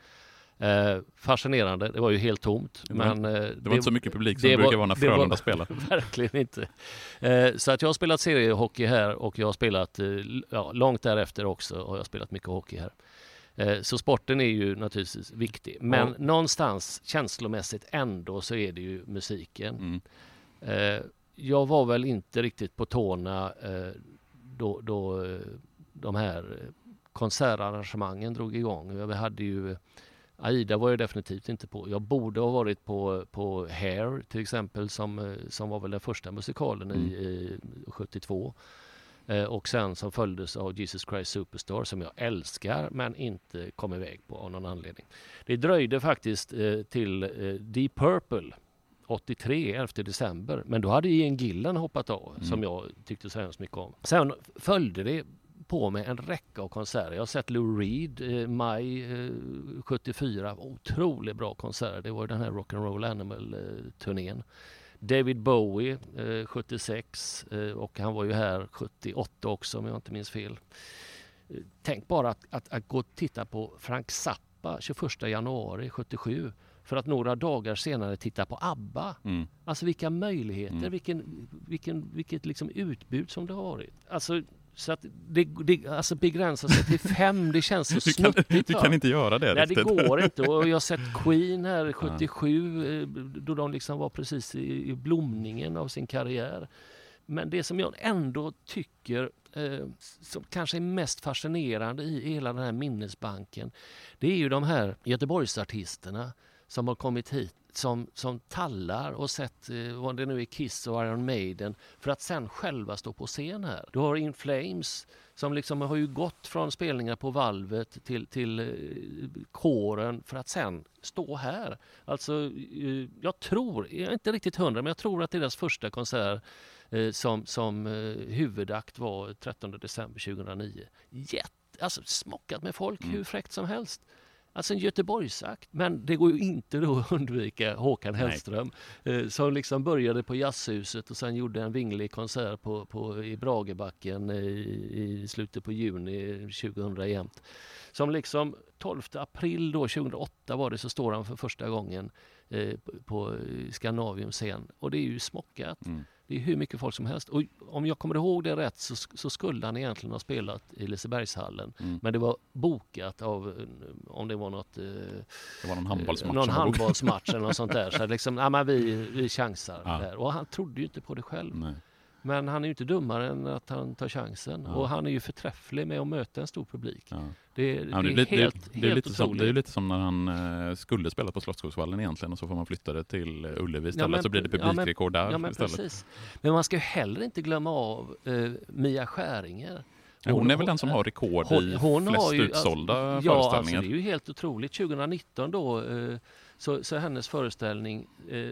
Eh, 0.60 0.98
fascinerande, 1.16 1.88
det 1.88 2.00
var 2.00 2.10
ju 2.10 2.18
helt 2.18 2.40
tomt. 2.40 2.82
Det 2.88 2.94
var- 2.94 3.14
men, 3.14 3.24
eh, 3.24 3.40
Det 3.42 3.68
var 3.68 3.72
inte 3.72 3.82
så 3.84 3.90
mycket 3.90 4.12
publik 4.12 4.40
som 4.40 4.48
det 4.48 4.52
det 4.52 4.56
brukar 4.56 4.70
var- 4.70 4.76
vara 4.76 4.86
när 4.86 4.94
Frölunda 4.94 5.36
spelar. 5.36 5.66
Verkligen 5.90 6.36
inte. 6.36 6.68
Eh, 7.20 7.56
så 7.56 7.70
att 7.72 7.82
jag 7.82 7.88
har 7.88 7.92
spelat 7.92 8.20
seriehockey 8.20 8.86
här 8.86 9.14
och 9.14 9.38
jag 9.38 9.46
har 9.46 9.52
spelat 9.52 9.98
eh, 9.98 10.06
ja, 10.50 10.72
långt 10.72 11.02
därefter 11.02 11.44
också 11.46 11.84
har 11.84 11.96
jag 11.96 12.06
spelat 12.06 12.30
mycket 12.30 12.48
hockey 12.48 12.76
här. 12.78 12.90
Eh, 13.56 13.80
så 13.82 13.98
sporten 13.98 14.40
är 14.40 14.44
ju 14.44 14.76
naturligtvis 14.76 15.32
viktig. 15.32 15.78
Men 15.80 16.08
Ja. 16.08 16.14
någonstans 16.18 17.00
känslomässigt 17.04 17.84
ändå 17.90 18.40
så 18.40 18.54
är 18.54 18.72
det 18.72 18.80
ju 18.80 19.04
musiken. 19.06 19.74
Mm. 19.76 20.00
Eh, 20.96 21.02
jag 21.34 21.66
var 21.68 21.84
väl 21.84 22.04
inte 22.04 22.42
riktigt 22.42 22.76
på 22.76 22.86
tårna 22.86 23.52
då, 24.56 24.80
då 24.80 25.26
de 25.92 26.14
här 26.14 26.56
konsertarrangemangen 27.12 28.34
drog 28.34 28.56
igång. 28.56 29.06
Vi 29.08 29.14
hade 29.14 29.44
ju 29.44 29.76
Aida 30.42 30.76
var 30.76 30.90
jag 30.90 30.99
definitivt 30.99 31.49
inte 31.49 31.66
på. 31.66 31.88
Jag 31.88 32.02
borde 32.02 32.40
ha 32.40 32.50
varit 32.50 32.85
på, 32.85 33.25
på 33.30 33.66
Hair 33.66 34.23
till 34.28 34.40
exempel 34.40 34.88
som, 34.88 35.18
eh, 35.18 35.32
som 35.49 35.68
var 35.68 35.80
väl 35.80 35.90
den 35.90 36.00
första 36.00 36.32
musikalen 36.32 36.90
Mm. 36.90 37.06
i, 37.09 37.12
i 37.14 37.59
72. 37.87 38.54
Eh, 39.26 39.44
och 39.44 39.68
sen 39.68 39.97
som 39.97 40.12
följdes 40.12 40.56
av 40.56 40.78
Jesus 40.80 41.02
Christ 41.11 41.30
Superstar 41.30 41.85
som 41.85 42.00
jag 42.00 42.11
älskar 42.16 42.88
men 42.90 43.14
inte 43.16 43.70
kom 43.76 43.94
iväg 43.94 44.20
på 44.26 44.37
av 44.37 44.50
någon 44.50 44.66
anledning. 44.66 45.06
Det 45.47 45.56
dröjde 45.56 46.00
faktiskt 46.00 46.52
eh, 46.52 46.82
till 46.82 47.23
eh, 47.23 47.28
Deep 47.61 47.94
Purple 47.94 48.52
83, 49.06 49.75
11 49.75 49.88
december. 49.94 50.62
Men 50.66 50.80
då 50.80 50.88
hade 50.88 51.09
Ian 51.09 51.37
Gillan 51.37 51.76
hoppat 51.76 52.11
av 52.11 52.32
Mm. 52.37 52.44
som 52.49 52.62
jag 52.62 52.85
tyckte 53.04 53.30
så 53.30 53.40
hemskt 53.40 53.59
mycket 53.61 53.76
om. 53.76 53.92
Sen 54.02 54.32
följde 54.56 55.02
det 55.02 55.25
på 55.70 55.90
med 55.90 56.08
en 56.08 56.16
räcka 56.16 56.62
av 56.62 56.68
konserter. 56.68 57.12
Jag 57.12 57.20
har 57.20 57.26
sett 57.26 57.50
Lou 57.50 57.78
Reed 57.78 58.20
eh, 58.20 58.48
maj 58.48 59.12
eh, 59.26 59.30
74. 59.84 60.56
Otroligt 60.58 61.36
bra 61.36 61.54
konserter. 61.54 62.02
Det 62.02 62.10
var 62.10 62.26
den 62.26 62.40
här 62.40 62.50
Rock'n'Roll 62.50 63.10
Animal-turnén. 63.10 64.42
David 64.98 65.36
Bowie 65.40 65.98
eh, 66.16 66.46
76 66.46 67.44
eh, 67.50 67.70
och 67.70 67.98
han 67.98 68.14
var 68.14 68.24
ju 68.24 68.32
här 68.32 68.68
78 68.72 69.48
också 69.48 69.78
om 69.78 69.86
jag 69.86 69.96
inte 69.96 70.12
minns 70.12 70.30
fel. 70.30 70.58
Eh, 71.48 71.56
Tänk 71.82 72.08
bara 72.08 72.30
att, 72.30 72.46
att, 72.50 72.68
att 72.72 72.88
gå 72.88 72.98
och 72.98 73.06
titta 73.14 73.44
på 73.44 73.72
Frank 73.78 74.10
Zappa 74.10 74.76
21 74.80 75.22
januari 75.22 75.90
77 75.90 76.52
för 76.84 76.96
att 76.96 77.06
några 77.06 77.36
dagar 77.36 77.74
senare 77.74 78.16
titta 78.16 78.46
på 78.46 78.58
ABBA. 78.60 79.16
Mm. 79.24 79.46
Alltså 79.64 79.86
vilka 79.86 80.10
möjligheter, 80.10 80.76
Mm. 80.76 80.90
vilken, 80.90 81.48
vilken, 81.68 82.10
vilket 82.14 82.46
liksom 82.46 82.70
utbud 82.70 83.30
som 83.30 83.46
det 83.46 83.52
har 83.54 83.62
varit. 83.62 83.94
Alltså, 84.08 84.42
så 84.74 84.92
att 84.92 85.04
det, 85.28 85.44
det 85.64 85.86
alltså 85.86 86.14
begränsa 86.14 86.68
sig 86.68 86.84
till 86.84 87.10
fem, 87.10 87.52
det 87.52 87.62
känns 87.70 87.88
så 87.88 87.94
Du 87.94 88.12
kan, 88.12 88.32
snuttigt. 88.32 88.68
du 88.68 88.74
kan 88.74 88.94
inte 88.94 89.08
göra 89.08 89.38
det 89.38 89.54
Nej, 89.54 89.66
det 89.66 89.74
riktigt. 89.74 90.08
går 90.08 90.22
inte. 90.24 90.42
Och 90.42 90.68
jag 90.68 90.74
har 90.74 90.80
sett 90.80 91.00
Queen 91.14 91.64
här 91.64 91.92
77 91.92 93.02
eh, 93.02 93.06
då 93.40 93.54
de 93.54 93.72
liksom 93.72 93.98
var 93.98 94.08
precis 94.08 94.54
i, 94.54 94.88
i 94.90 94.94
blomningen 94.94 95.76
av 95.76 95.88
sin 95.88 96.06
karriär. 96.06 96.68
Men 97.26 97.50
det 97.50 97.62
som 97.62 97.80
jag 97.80 97.94
ändå 97.98 98.52
tycker 98.66 99.30
eh, 99.52 99.86
som 100.20 100.44
kanske 100.50 100.76
är 100.76 100.80
mest 100.80 101.20
fascinerande 101.20 102.02
i 102.02 102.34
hela 102.34 102.52
den 102.52 102.62
här 102.64 102.72
minnesbanken 102.72 103.70
det 104.18 104.32
är 104.32 104.36
ju 104.36 104.48
de 104.48 104.62
här 104.62 104.96
Göteborgsartisterna 105.04 106.32
som 106.68 106.88
har 106.88 106.94
kommit 106.94 107.32
hit 107.32 107.54
som, 107.80 108.06
som 108.14 108.38
tallar 108.38 109.12
och 109.12 109.30
sett 109.30 109.70
eh, 109.70 109.92
vad 109.92 110.16
det 110.16 110.26
nu 110.26 110.40
är 110.40 110.44
Kiss 110.44 110.87
och 110.87 111.02
Iron 111.02 111.25
Maiden 111.25 111.75
för 111.99 112.10
att 112.10 112.20
sen 112.20 112.49
själva 112.49 112.96
stå 112.96 113.12
på 113.12 113.26
scen 113.26 113.64
här. 113.64 113.84
Du 113.92 113.99
har 113.99 114.16
In 114.16 114.32
Flames 114.32 115.06
som 115.34 115.54
liksom 115.54 115.80
har 115.80 115.96
ju 115.96 116.06
gått 116.06 116.46
från 116.46 116.72
spelningar 116.72 117.16
på 117.16 117.30
valvet 117.30 118.04
till, 118.04 118.26
till 118.26 118.60
eh, 118.60 119.42
kåren 119.52 120.22
för 120.26 120.37
att 120.37 120.49
sen 120.49 120.84
stå 121.02 121.37
här. 121.37 121.78
Alltså, 122.04 122.32
eh, 122.75 123.08
jag 123.20 123.40
tror, 123.40 123.88
jag 123.90 124.08
är 124.08 124.12
inte 124.12 124.32
riktigt 124.32 124.56
hundra, 124.56 124.82
men 124.82 124.90
jag 124.90 124.96
tror 124.96 125.22
att 125.22 125.30
deras 125.30 125.56
första 125.56 125.90
konsert 125.90 126.42
eh, 126.90 127.10
som, 127.10 127.46
som 127.46 127.87
eh, 127.87 127.92
huvudakt 128.34 128.99
var 128.99 129.34
13 129.34 129.70
december 129.70 130.20
2009. 130.34 130.87
Jätte, 131.10 131.49
alltså 131.80 132.02
smockat 132.04 132.62
med 132.62 132.75
folk 132.75 133.00
Mm. 133.02 133.14
hur 133.16 133.25
fräckt 133.25 133.52
som 133.52 133.64
helst. 133.66 134.02
Alltså 134.52 134.75
en 134.75 134.78
Göteborgsakt. 134.78 135.69
Men 135.71 136.07
det 136.07 136.16
går 136.16 136.33
ju 136.33 136.38
inte 136.38 136.78
då 136.78 136.99
att 136.99 137.12
undvika 137.12 137.76
Håkan. 137.76 138.14
Hellström 138.14 138.71
eh, 139.04 139.26
som 139.26 139.52
liksom 139.52 139.84
började 139.84 140.23
på 140.23 140.34
Jazzhuset 140.34 141.10
och 141.10 141.17
sen 141.17 141.36
gjorde 141.36 141.63
en 141.63 141.73
vinglig 141.73 142.13
konsert 142.13 142.63
på, 142.63 142.86
på, 142.86 143.25
i 143.25 143.36
Bragebacken 143.36 144.30
i, 144.30 145.23
i 145.23 145.28
slutet 145.28 145.65
på 145.65 145.73
juni 145.73 146.50
2000 146.63 147.10
jämt. 147.10 147.43
Som 147.93 148.10
liksom 148.10 148.56
12 148.78 149.02
april 149.13 149.73
då 149.73 149.89
2008 149.89 150.56
var 150.56 150.71
det 150.71 150.78
så 150.78 150.89
står 150.89 151.13
han 151.13 151.25
för 151.25 151.36
första 151.36 151.69
gången 151.69 152.10
eh, 152.50 152.76
på, 152.78 152.93
på 153.04 153.36
Scandinavium 153.71 154.30
scen 154.32 154.69
och 154.78 154.91
det 154.91 154.99
är 154.99 155.02
ju 155.02 155.19
smockat. 155.19 155.86
Mm. 155.86 156.04
Det 156.26 156.36
är 156.36 156.41
hur 156.41 156.56
mycket 156.56 156.80
folk 156.80 156.95
som 156.95 157.06
helst. 157.06 157.28
Och 157.28 157.43
om 157.60 157.86
jag 157.86 157.99
kommer 157.99 158.15
ihåg 158.15 158.45
det 158.45 158.56
rätt 158.56 158.78
så, 158.78 158.97
så 158.97 159.30
skulle 159.30 159.67
han 159.67 159.76
egentligen 159.76 160.13
ha 160.13 160.19
spelat 160.19 160.63
i 160.75 160.86
Lisebergshallen. 160.86 161.73
Mm. 161.80 161.99
Men 162.02 162.13
det 162.13 162.19
var 162.19 162.36
bokat 162.52 163.23
av, 163.23 163.49
eh, 163.49 163.65
om 164.06 164.28
det 164.28 164.36
var 164.36 164.50
något... 164.50 164.78
Eh, 164.78 164.84
Det 164.84 165.69
var 165.69 165.75
någon 165.75 165.86
handbollsmatch. 165.86 166.34
någon 166.34 166.49
handbollsmatch 166.49 167.28
eller 167.28 167.41
något 167.41 167.56
sånt 167.56 167.73
där. 167.73 167.91
Så 167.91 168.06
liksom, 168.15 168.36
ja, 168.39 168.50
men 168.50 168.67
vi, 168.67 168.95
vi 168.95 169.28
chansar 169.28 169.82
Ja. 169.84 169.99
där. 169.99 170.17
Och 170.17 170.32
han 170.32 170.47
trodde 170.47 170.80
ju 170.80 170.84
inte 170.86 171.00
på 171.00 171.15
det 171.15 171.23
själv. 171.23 171.56
Nej. 171.56 171.75
Men 172.23 172.49
han 172.49 172.65
är 172.65 172.69
ju 172.69 172.71
inte 172.73 172.85
dummare 172.85 173.28
än 173.28 173.47
att 173.47 173.71
han 173.71 173.95
tar 173.95 174.09
chansen. 174.09 174.65
Ja. 174.67 174.75
Och 174.75 174.89
han 174.89 175.06
är 175.06 175.11
ju 175.11 175.21
förträfflig 175.21 175.87
med 175.87 176.00
att 176.00 176.06
möta 176.06 176.41
en 176.41 176.47
stor 176.47 176.65
publik. 176.65 177.04
Ja. 177.11 177.17
Det, 177.54 177.75
Ja, 177.75 177.99
är 177.99 178.02
det, 178.02 178.28
helt, 178.28 178.54
det, 178.65 178.71
det, 178.73 178.78
är 178.78 178.83
helt 178.83 178.95
lite 178.97 179.11
som, 179.15 179.37
det 179.39 179.49
är 179.49 179.52
lite 179.52 179.71
som 179.71 179.89
när 179.89 179.99
han 179.99 180.28
eh, 180.69 180.75
skulle 180.75 181.11
spela 181.11 181.33
på 181.33 181.41
Slottsskogsvallen 181.41 182.00
egentligen 182.00 182.33
och 182.33 182.39
så 182.39 182.49
får 182.49 182.54
man 182.54 182.67
flytta 182.67 182.93
det 182.93 183.04
till 183.04 183.45
eh, 183.45 183.50
Ullevi 183.56 183.89
istället 183.89 184.11
men- 184.11 184.23
så 184.23 184.28
blir 184.28 184.43
det 184.43 184.59
ja, 184.59 184.69
publikrekord 184.69 185.13
där 185.13 185.30
Ja, 185.30 185.39
men 185.39 185.50
istället. 185.50 185.76
precis. 185.76 186.06
Men 186.41 186.52
man 186.52 186.65
ska 186.65 186.76
ju 186.76 186.80
heller 186.80 187.23
inte 187.23 187.43
glömma 187.43 187.71
av 187.71 188.17
eh, 188.25 188.50
Mia 188.69 189.06
Skäringer. 189.06 189.85
Ja, 190.25 190.33
hon 190.33 190.50
är 190.50 190.56
väl 190.56 190.67
den 190.67 190.78
som 190.78 190.89
har 190.89 191.04
rekord 191.04 191.47
Hon- 191.47 191.63
i 191.73 191.75
hon 191.76 192.06
flest 192.06 192.23
har 192.25 192.33
ju- 192.33 192.43
utsålda 192.43 192.95
Ja, 192.95 193.17
alltså 193.17 193.30
föreställningar. 193.50 193.83
det 193.83 193.89
är 193.89 193.91
ju 193.91 194.00
helt 194.00 194.28
otroligt. 194.28 194.73
2019 194.73 195.50
då, 195.50 195.83
eh, 195.83 196.17
så, 196.59 196.85
så 196.85 196.97
hennes 196.97 197.28
föreställning 197.28 198.06
eh, 198.30 198.50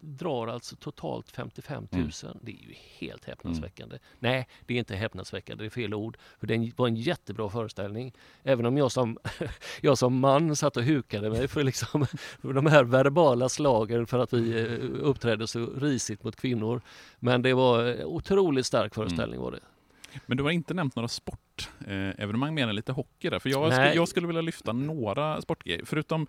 drar 0.00 0.46
alltså 0.46 0.76
totalt 0.76 1.30
55 1.30 1.88
000. 1.90 2.00
Mm. 2.00 2.10
Det 2.40 2.52
är 2.52 2.68
ju 2.68 2.74
helt 2.98 3.24
häpnadsväckande. 3.24 3.98
Nej, 4.18 4.48
det 4.66 4.74
är 4.74 4.78
inte 4.78 4.96
häpnadsväckande, 4.96 5.64
det 5.64 5.68
är 5.68 5.70
fel 5.70 5.94
ord. 5.94 6.16
För 6.40 6.46
det 6.46 6.72
var 6.76 6.88
en 6.88 6.96
jättebra 6.96 7.50
föreställning. 7.50 8.12
Även 8.42 8.66
om 8.66 8.76
jag 8.76 8.92
som, 8.92 9.18
jag 9.80 9.98
som 9.98 10.18
man 10.18 10.56
satt 10.56 10.76
och 10.76 10.82
hukade 10.82 11.30
mig 11.30 11.48
för, 11.48 11.62
liksom, 11.62 12.06
för 12.40 12.52
de 12.52 12.66
här 12.66 12.84
verbala 12.84 13.48
slagen 13.48 14.06
för 14.06 14.18
att 14.18 14.32
vi 14.32 14.60
eh, 14.60 15.06
uppträdde 15.06 15.46
så 15.46 15.66
risigt 15.66 16.24
mot 16.24 16.36
kvinnor. 16.36 16.80
Men 17.18 17.42
det 17.42 17.54
var 17.54 17.84
en 17.84 18.04
otroligt 18.04 18.66
stark 18.66 18.94
föreställning 18.94 19.40
var 19.40 19.50
det. 19.50 19.60
Men 20.26 20.36
du 20.36 20.42
har 20.42 20.50
inte 20.50 20.74
nämnt 20.74 20.96
några 20.96 21.08
sportevenemang 21.08 22.54
mer 22.54 22.68
än 22.68 22.74
lite 22.74 22.92
hockey 22.92 23.30
där. 23.30 23.38
För 23.38 23.50
jag, 23.50 23.68
Nej. 23.68 23.72
skulle, 23.72 23.94
jag 23.94 24.08
skulle 24.08 24.26
vilja 24.26 24.42
lyfta 24.42 24.72
några 24.72 25.42
sportgrejer. 25.42 25.82
Förutom 25.84 26.26